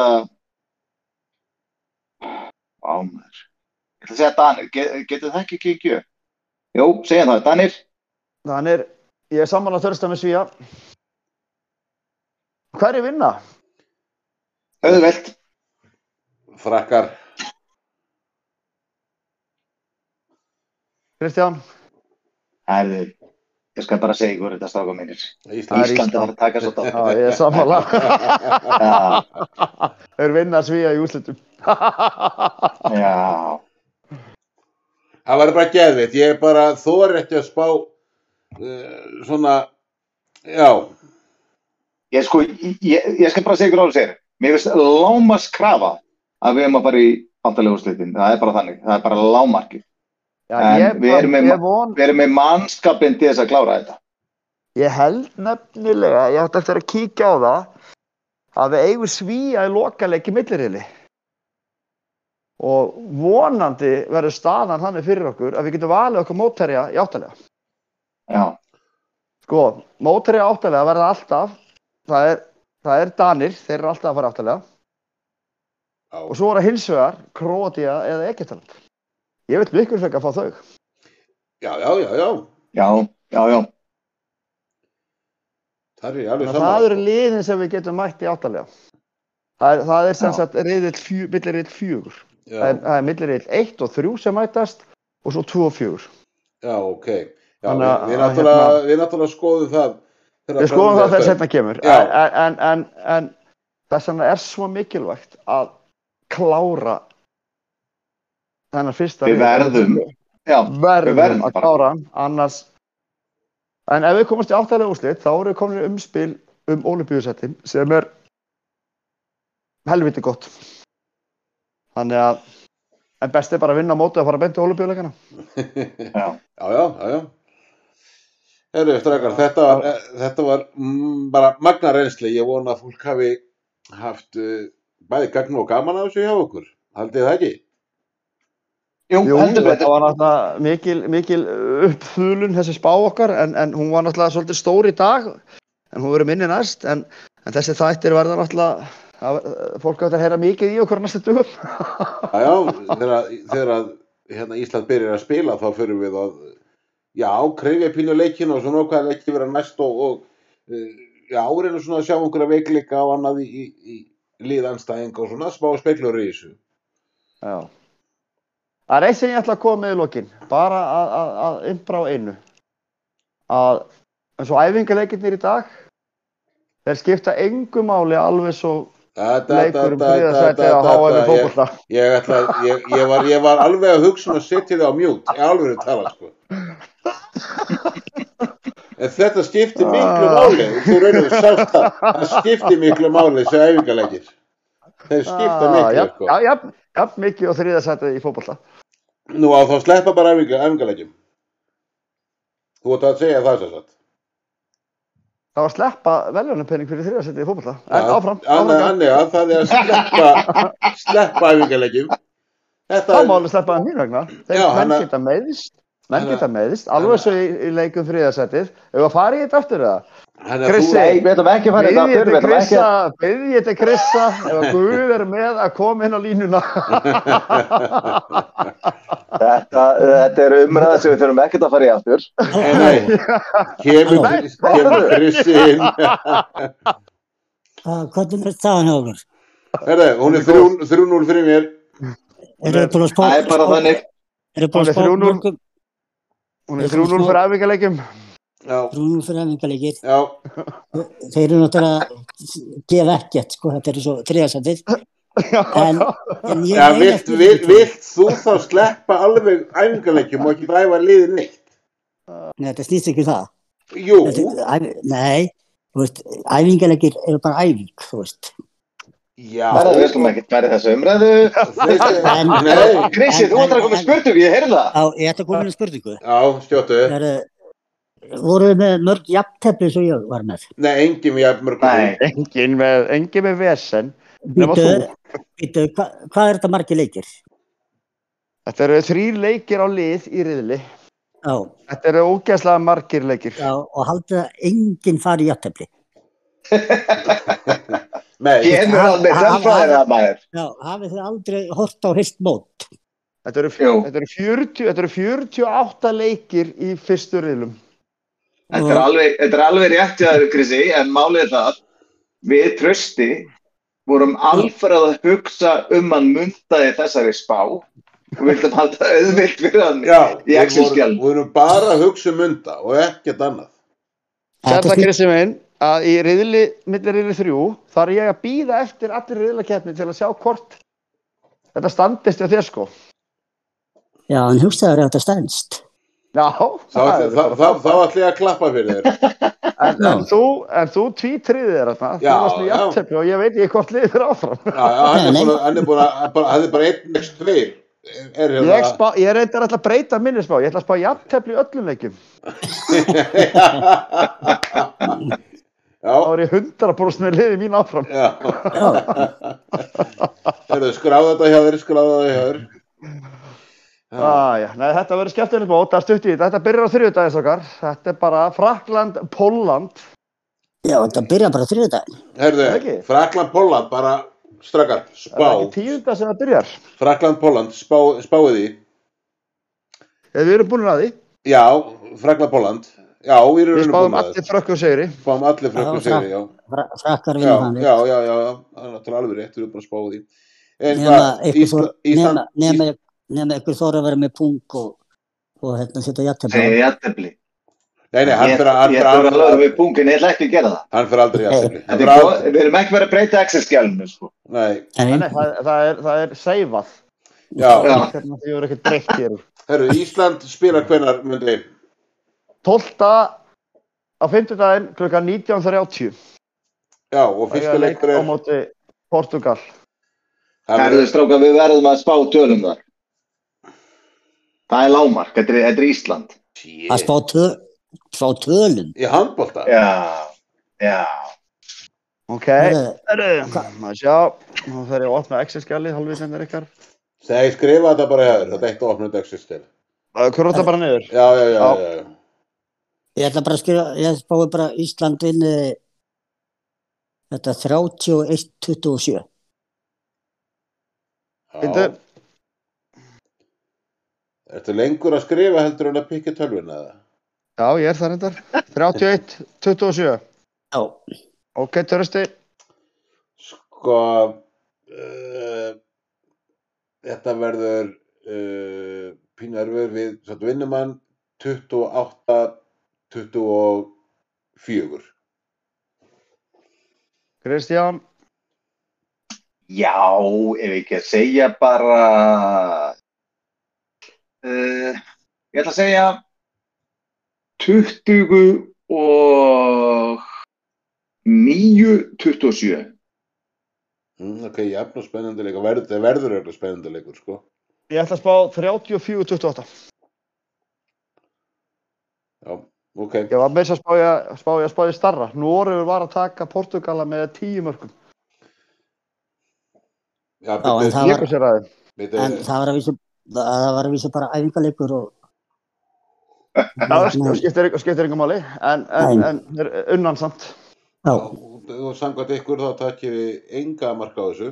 [2.86, 3.42] Á, maður.
[3.42, 4.70] Ég ætla að segja Danir.
[4.72, 5.98] Get, getur það ekki gengið?
[5.98, 6.08] upp?
[6.76, 7.42] Jú, segja það.
[7.46, 7.76] Danir.
[8.46, 8.86] Danir,
[9.34, 10.42] ég er sammálaður trösta með Svíja.
[12.76, 13.30] Hverju vinna?
[14.86, 15.32] Auðvelt.
[16.60, 17.14] Frakkar.
[21.16, 21.56] Kristján?
[22.68, 23.06] Herðu,
[23.76, 25.22] ég skal bara segja ykkur þetta stráka mínir.
[25.44, 25.92] Það Ísland.
[25.92, 27.04] Ísland er að að taka svo Já, þetta.
[27.18, 27.90] ég er sammálaður.
[28.86, 31.38] Já, Þeir vinna Svíja í úslitum.
[33.02, 33.16] já.
[35.26, 36.14] Það var bara geðvitt.
[36.16, 39.56] Ég er bara þor ekki að spá uh, svona,
[40.46, 40.70] já,
[42.14, 44.14] Ég sko, ég, ég skal bara segja ykkur alveg segir.
[44.42, 45.96] Mér finnst lámas krafa
[46.44, 47.10] að við erum að fara í
[47.44, 48.12] bandalega úrslitin.
[48.14, 48.78] Það er bara þannig.
[48.84, 49.82] Það er bara lámarkið.
[50.50, 53.78] Já, En við erum með- ég von, Við erum með mannskapin til þess að klára
[53.80, 53.96] þetta.
[54.76, 57.66] Ég held nefnilega, ég átti eftir að kíkja á það,
[58.56, 60.84] að við eigum svíja í lokaleik í millirili.
[62.62, 67.34] Og vonandi verður staðan þannig fyrir okkur að við getum valið okkur mótherja í áttalega.
[68.32, 68.44] Já,
[69.46, 71.50] Sko, mótherja áttalega verða alltaf,
[72.08, 72.40] það er,
[72.86, 74.62] það er Danir, þeir eru alltaf að fara áttalega.
[76.12, 76.18] já.
[76.22, 78.74] Og svo er það hins vegar Króatia eða Egyptaland.
[79.52, 80.48] Ég vil miklu frekar fá þau.
[81.62, 82.28] Já, já, já, já.
[82.76, 82.86] já,
[83.32, 83.60] já, já.
[86.02, 86.66] Það er alveg að saman.
[86.66, 88.66] það eru liðin sem við getum mætt í áttalega.
[89.56, 92.18] Það er, það er sem sagt millirill fjögur.
[92.50, 94.84] Það er, er millirill 1 og 3 sem mætast
[95.26, 96.10] og svo 2 og 4.
[96.66, 97.08] já, ok.
[97.64, 99.94] Já, Þannig við, að- við, að náttúrulega, hérna- við náttúrulega skoðum það.
[100.52, 101.80] Við skoðum það þegar setna kemur.
[101.82, 102.12] En,
[102.44, 102.84] en, en,
[103.16, 103.30] en
[103.90, 105.72] þess vegna er svo mikilvægt að
[106.36, 106.98] klára
[108.76, 109.98] þennan fyrsta Við verðum.
[110.46, 112.58] Já, verðum, við verðum að klára hann annars
[113.92, 116.28] en ef við komumst í áttalega úrslit þá eru við komin í umspil
[116.72, 118.08] um olimpíusettin sem er
[119.90, 120.48] helviti gott
[121.96, 122.44] þannig að
[123.24, 125.12] en best er bara að vinna á móti að fara beint í olimpíuleikana
[126.20, 126.26] já.
[126.36, 127.20] Já, já, já, já.
[128.76, 132.34] Herru, strákar, þetta var, eh, þetta var mm, bara magna reynsli.
[132.34, 133.30] Ég vona að fólk hafi
[133.96, 134.66] haft uh,
[135.08, 136.66] bæði gagn og gaman af þessu hjá okkur.
[136.98, 137.50] Haldið það ekki?
[139.12, 141.42] Jú, Jú, þetta var náttúrulega mikil, mikil
[141.86, 146.10] uppþulun þessi spá okkar en, en hún var náttúrulega svolítið stór í dag en hún
[146.10, 147.04] verður minni næst en,
[147.46, 148.88] en þessi þættir verða náttúrulega
[149.22, 149.38] að,
[149.84, 152.52] fólk átt að heyra mikið í okkur á næstu dugum Já,
[152.90, 153.86] þegar, þegar að,
[154.34, 156.34] hérna, Ísland byrjar að spila þá fyrir við að,
[157.22, 157.30] já,
[157.62, 162.02] krefja pínu leikina og svona okkar ekki vera næst og, og uh, já, reyna svona
[162.02, 163.98] að sjá einhverja veikleika og annað í, í, í,
[164.46, 166.50] liðanstæðing og svona smá speklur í þessu.
[167.40, 167.56] Já.
[168.86, 171.56] Það er eitt sem ég ætla að koma með í lokin, bara að, að, að
[171.72, 172.34] innbrá einu.
[173.50, 173.80] Að
[174.38, 175.72] eins og æfingarleikirnir í dag,
[176.86, 178.74] þeir skipta engu máli alveg svo
[179.16, 181.94] Da, da, da, leikur um da, da, þriðasæti da, á HM í da, ég-.
[181.96, 182.26] Ég,
[182.68, 185.44] ég, ég, var, ég var alveg að hugsa um að setja þið á mjút, ég
[185.46, 186.28] alveg að tala sko.
[188.96, 190.36] En þetta skiptir miklu Ah.
[190.36, 194.28] máli, þú reynir að sást það, það skiptir miklu máli þessi æfingarleikir.
[195.08, 196.28] Þeir skipta Ah, miklu sko.
[196.28, 198.58] Já, jafn, jafn mikið og þriðasæti í fótbolta.
[199.34, 201.08] Nú á þá sleppa bara æfinga, æfingarleikjum.
[202.84, 203.88] Þú ert að segja það sem sagt.
[205.56, 207.74] Það var að sleppa veljónupenning fyrir þriðasæti í fótbolta.
[207.96, 210.66] En áfram, Annað annað að það er að sleppa,
[211.06, 212.10] sleppa æfingarleikjum.
[212.92, 214.22] Þetta Það er, má alveg sleppa það mín vegna.
[214.46, 215.72] Þeir Já, menn geta meðist,
[216.12, 218.68] menn hann að- geta meðist, alveg svo í, í leikum þriðasætið.
[218.94, 219.96] Ef að fara í þetta aftur eða?
[220.44, 223.14] Hann að Krissi, við ætlum ekki að fara þetta aftur, til við ætlum ekki að...
[223.22, 226.60] byðið til Krissa ef að Guð er með að koma inn á línuna.
[229.36, 232.20] Þetta, þetta er umræða sem við þurfum ekkert að fara í aftur.
[232.80, 232.98] nei,
[233.82, 234.18] kemur,
[235.12, 235.82] Krissi inn.
[237.86, 239.18] Hvað- Hvernig er staðan hjá okkur?
[239.86, 241.66] Herðu, hún er 3-0 fyrir mér.
[242.06, 242.96] Að?
[242.96, 243.98] Það er bara þannig.
[244.56, 245.18] Eru þið búin Hún að er spá 3-0.
[245.26, 245.56] mörgum?
[246.70, 247.98] Hún er 3-0 fyrir afvíkalegjum.
[248.66, 249.98] Já, 3-0 fyrir hefingarleikir.
[250.02, 250.18] já,
[251.34, 252.08] Þeir eru náttúrulega að
[252.90, 254.82] gefa ekkert, sko, þetta er svo þriðarsætið.
[255.36, 255.98] En,
[256.48, 261.00] en ég já meina vilt, vilt, vilt þú þá sleppa alveg æfingarleikjum og ekki dæfa
[261.02, 261.58] liðið neitt?
[262.56, 263.44] Nei, þetta snýst ekki um það.
[264.02, 265.42] Jú, Þetta, æf- nei,
[265.94, 266.22] þú veist,
[266.56, 268.50] æfingarleikir eru bara æfing, þú veist.
[269.36, 269.68] já.
[269.76, 271.30] Það er við ætlum ekki að í þessu umræðu.
[273.14, 274.88] Krissi, þú ætlar að koma með spurningu, ég heyrði það.
[274.96, 276.16] Á, ég ætla að koma spurningu.
[276.16, 276.96] já, stjóttu.
[277.04, 277.32] Það eru,
[278.42, 280.64] voru með mörg jafntefni svo ég var með?
[280.82, 281.88] Nei, engin jafn mörgum.
[281.88, 284.12] Nei, Engin með, engin með vesen.
[284.56, 284.86] Býtu,
[285.58, 287.28] býtu, hva, hvað er þetta margir leikir?
[288.66, 290.78] Þetta eru þrýr leikir á lið í riðli.
[291.46, 291.54] Já,
[291.92, 293.54] Þetta eru ógæslega margir leikir.
[293.58, 295.86] já, og haldið að enginn fari jafntefni.
[298.46, 300.40] Nei, kemur hann með tölfræðina maður.
[300.52, 302.86] Já, hafið þið aldrei hort á heilt mót?
[303.46, 307.72] Þetta eru, þetta, eru 40, þetta eru 48 leikir í fyrstu riðlum.
[308.72, 311.76] Þetta er alveg, þetta er alveg rétt hjá þér, Krissi, en málið er það,
[312.50, 313.28] við trösti
[314.10, 317.84] vorum alfarað að hugsa um hann muntaði þessari spá og
[318.42, 321.12] vildum halda auðvilt fyrir hann já, í við Excel-skjal.
[321.14, 323.70] vorum- við vorum bara að hugsa um munda og ekkert annað.
[324.66, 327.62] Þetta snýst- Krissi minn að í riðli, millir riðli þrjú,
[327.94, 330.78] þarf ég að býða eftir allir riðlakeppni til að sjá hvort
[331.74, 332.88] þetta standist hjá þér sko.
[334.26, 335.82] Já, en hugsaður ef þetta stendst.
[336.36, 339.04] Já, Þá það er þá- bara þá- þá ætlum ég að klappa fyrir þér.
[339.76, 340.40] En, en þú,
[340.92, 344.22] þú tvítriðið þér þarna, þú varst með jafntefni og ég veit ekki hvort liðið er
[344.26, 344.58] áfram.
[344.66, 345.84] Já, já, hann er búin að, hann er
[346.36, 347.68] bara, er einn next tveir.
[348.38, 348.86] Er Ég, hérna.
[348.92, 351.86] spá, ég reyndar alltaf að breyta minni spá, ég ætla að spá jafntefni í öllum
[351.90, 352.14] leikjum.
[356.06, 358.06] Já, Þá er ég 100% með liðið mín áfram.
[358.06, 358.30] já.
[360.70, 362.58] Já, skráða þetta hjá þér, skráða þetta hjá þér.
[364.06, 364.22] Já.
[364.22, 366.46] Ah, þetta verður skemmtilegt bót, það stutt í þetta.
[366.46, 367.62] Þetta byrjar á þriðjudagis okkar.
[367.80, 370.02] Þetta er bara Frakland, Pólland.
[370.86, 372.18] já, þetta byrja bara þriðdæðin.
[372.38, 372.66] Herðu?
[373.08, 374.12] Frakland, Póland, bara
[374.62, 375.42] strakar, Það spá.
[375.42, 376.66] er ekki tíunda sem það byrjar.
[377.00, 378.66] Frakland, Póland, spá, spáið því.
[380.36, 381.08] Eða við erum búin að því.
[381.50, 381.64] Já,
[382.22, 382.86] Frakland, Póland.
[383.26, 385.08] Já, við erum Við búin spáðum að allir frökkum segri.
[385.18, 386.40] Spáum allir frökkum Já, sigri, já.
[387.02, 387.82] Frakkar vinna þannig.
[387.82, 390.20] já, já, já, já, það er náttúrulega alveg rétt, við erum bara að spáið því.
[390.78, 390.94] En
[392.54, 392.94] Nema
[393.30, 394.96] nema- ykkur þóra að vera með pung og,
[395.62, 396.60] og hérna setja jafntefni.
[396.60, 397.30] Segir jættefli.
[398.12, 400.50] nei, nei, hann fyrir hann ég ætla að aldrei, við pungin, ég ætla ekki að
[400.54, 400.84] gera það.
[400.92, 404.30] hann fyrir aldrei er aldrei, Við erum ekki verið að breyta Excel-skjálinu, sko.
[404.48, 406.86] nei, Nei, það, það, er, það er seifað.
[407.56, 407.72] já.
[408.14, 409.36] Því voru ekkert breytt hér.
[409.68, 411.58] Herru, Ísland spilar hvenar, myndi,
[412.62, 412.94] 12.
[414.22, 416.14] á 50 daginn klukkan 19.30.
[417.12, 418.56] já, og fyrsta er leik leikur á er, móti
[419.10, 419.58] Portugal.
[420.68, 422.80] er, stráka, við verðum að spá tölum þar.
[424.70, 426.34] Það er lámark, þetta er, þetta er Ísland.
[426.90, 427.44] Að spá, tö,
[428.16, 428.88] spá tölum.
[428.96, 429.86] í handbólta, Já,
[430.82, 430.98] já.
[432.26, 433.28] Ok, Herðu, Herru,
[433.78, 434.16] maður sjá.
[434.66, 436.64] Nú fer ég að opna Excel-skjalið, halvvísendir ykkar.
[437.22, 439.10] segi skrifa þetta bara hér, þetta er eitt að opna.
[439.14, 441.06] Hvað er það bara niður?
[441.12, 441.68] Já, já, já, Já.
[441.94, 442.04] já.
[443.16, 445.52] Ég ætla bara að skrifa, ég spái bara Ísland vinni
[447.30, 449.22] þetta 31-27.
[451.60, 451.94] Bindu, já.
[454.56, 456.94] Ertu lengur að skrifa heldur en að pikka tölvuna það?
[457.56, 458.34] já, ég er það reyndar.
[458.76, 460.16] 31, 27.
[460.74, 460.80] Já,
[461.56, 462.22] Ok, törsti.
[463.40, 463.96] sko
[464.36, 465.70] uh,
[467.06, 467.86] þetta verður
[468.28, 469.08] uh,
[469.40, 470.92] pínu erfur við satt vinnumann
[471.44, 472.38] 28
[473.14, 475.00] 24
[477.46, 478.00] Kristján,
[479.70, 479.94] Já,
[480.62, 482.94] ef ekki að segja bara
[484.46, 484.94] uh,
[485.54, 486.06] ég ætla að segja
[487.66, 490.22] 20 og
[491.26, 492.84] 9, 27
[494.20, 497.38] mm, ok, jafn og spennandi leikur verður, það verður eitthvað spennandi leikur sko
[497.90, 499.64] ég ætla að spá 34-28.
[502.46, 502.52] já,
[503.06, 505.26] ok Ég var með þess að spá ég að spá ég að spá ég starra.
[505.38, 507.90] Noregur var að taka Portugala með tíu mörgum.
[510.42, 512.92] já, Já, en það var- En það var að vísu,
[513.34, 515.12] það var að vísu bara æfingarleikur og
[516.56, 517.36] Já, það
[517.76, 519.28] skiptir, ykkur máli, en, en, Nei.
[519.28, 520.46] en er unnan samt.
[521.04, 524.48] já, og, og samkvæmt ykkur þá takkir við enga marka á þessu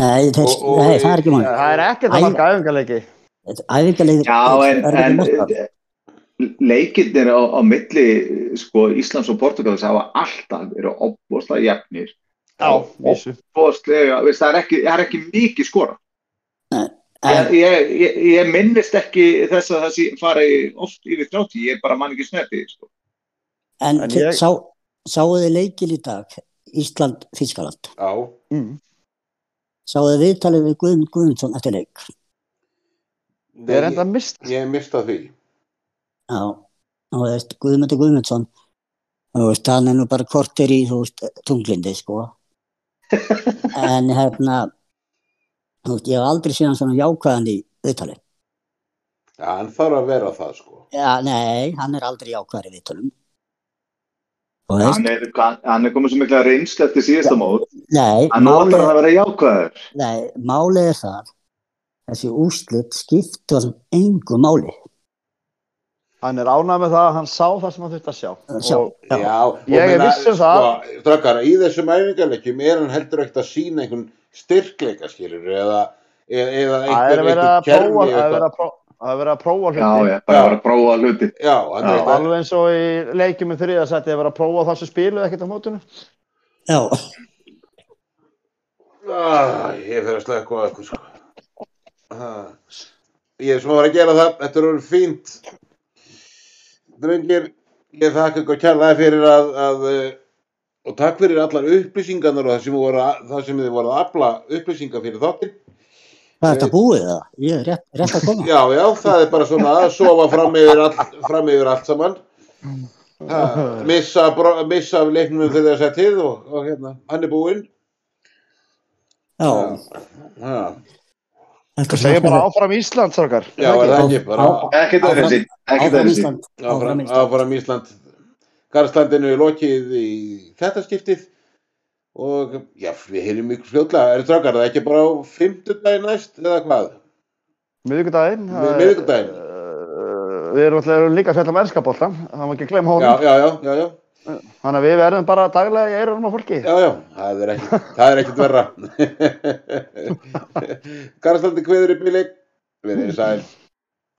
[0.00, 1.44] nei, þess, Og- og- nei, það er ekki Ja, mál.
[1.44, 3.00] það er ekkert að marka æfingarleiki.
[3.68, 4.40] Æfingarleikur Já,
[4.70, 5.68] en, en málstað.
[6.72, 12.08] leikirnir á, á milli sko, Íslands og Portugals hafa alltaf verið opbóðslega jafnir
[12.62, 12.72] Já,
[13.04, 15.04] veist, það, er ekki, er
[15.34, 15.98] mikið skora
[17.22, 21.60] ég, En, ég, ég, ég minnist ekki þess að það sé- fari oft yfir 30,
[21.68, 22.88] ég bara man ekki snerti sko.
[23.80, 24.48] en En sá,
[25.08, 26.26] sáu þið leikil í dag,
[26.74, 27.92] Ísland, Þískaland.
[27.98, 28.10] já,
[28.52, 28.80] Mm.
[29.86, 31.98] Sáu þið viðtalið við Guðmund Guðmundsson eftir leik.
[33.58, 34.38] Ég er enda mist.
[34.46, 35.30] ég mista því
[36.30, 36.64] Já, og
[37.12, 38.46] þú veist, Guðmundur Guðmundsson,
[39.36, 42.30] þú veist, hann er nú bara kortir í, þú veist, tunglindi, sko.
[43.76, 44.70] en hérna,
[45.86, 47.56] þú veist, ég hef aldrei séð hann svona jákvæðan í
[47.86, 48.20] viðtalið.
[49.38, 53.10] já, hann þarf að vera það sko Já, nei, hann er aldrei jákvæður í viðtalum.
[54.72, 55.24] Og veist, hann, er,
[55.66, 59.10] hann er komið svo mikla reynslu eftir síðasta mót nei, hann notar málið, að vera
[59.16, 60.18] jákvæður nei,
[60.52, 61.32] málið er það,
[62.12, 63.66] þessi úrslit skiptur
[63.98, 64.72] engu máli.
[66.22, 68.30] Hann er ánægð með það að hann sá það sem hann þurfti að sjá.
[68.62, 68.76] Sjá.
[68.78, 69.16] Og Já.
[69.18, 70.58] Já, og Ég er meina, viss um það.
[70.62, 74.04] Sko, Drakkar, í þessum æfingarleikjum er hann heldur ekkert að sína einhvern
[74.36, 75.80] styrkleika skilur eða,
[76.28, 79.12] eða, eða það er einhver, verið að einhver prófa, það er verið að prófa, það
[79.12, 79.82] er verið að prófa hluti.
[79.82, 82.86] já, já, bara að vera að prófa hluti Já, er Alveg eins og í
[83.22, 85.82] leikjum í þriðasætti að vera að prófa það sem spiluð ekkert á mótunum.
[86.70, 86.80] Já,
[89.10, 91.00] ah, Ég fer að eitthvað sko.
[92.14, 92.46] ah.
[93.42, 95.32] Ég er sem að vera að gera það Þetta er orðið fínt
[97.02, 97.46] Drengir,
[97.98, 100.10] ég þakka ykkur kærlega fyrir að, að eh,
[100.86, 104.00] og takk fyrir allar upplýsingarnar og það sem, voru, að- það sem þið voru að
[104.04, 105.52] afla upplýsingar fyrir þáttinn
[106.42, 108.46] það er þetta búið það, ég er rétt, rétt að koma.
[108.48, 110.96] Já, já, það er bara svona að sofa fram yfir, all,
[111.28, 112.16] fram yfir allt saman.
[113.30, 113.42] Ha,
[113.86, 117.62] missa, bro- missa af leiknum fyrir þess að tíð og, og hérna, hann er búinn.
[119.38, 119.50] Já,
[120.42, 120.74] Ha,
[121.78, 123.46] Það segir bara áfram Ísland, sorgar.
[123.56, 124.48] já, er það ekki bara
[124.82, 126.10] ekkert Áfram-.
[126.10, 127.86] Ísland, áfram, Ísland.
[128.72, 130.08] Garðslandinu er lokið í
[130.60, 131.26] þetta skiptið
[132.22, 134.16] og já, við heyrim ykkur fljótlega.
[134.18, 136.86] Er það það ekki bara á fimmtudaginn næst eða hvað?
[137.88, 138.44] Miðvikudaginn.
[138.46, 139.32] Mi- það er- miðvikudaginn.
[139.32, 139.48] Uh,
[140.52, 143.22] Við erum alltaf líka að fjalla með ennskapoltan, það má ekki glemma Já, honum.
[143.24, 143.86] já, já, já, já,
[144.62, 146.58] Þannig að við verðum bara daglega í eyrunum á fólki.
[146.62, 148.62] já, já, það er ekkit, það er ekkit verra.
[151.24, 152.22] Garðslandi kveður í bíli,
[152.86, 153.40] við erum sæl.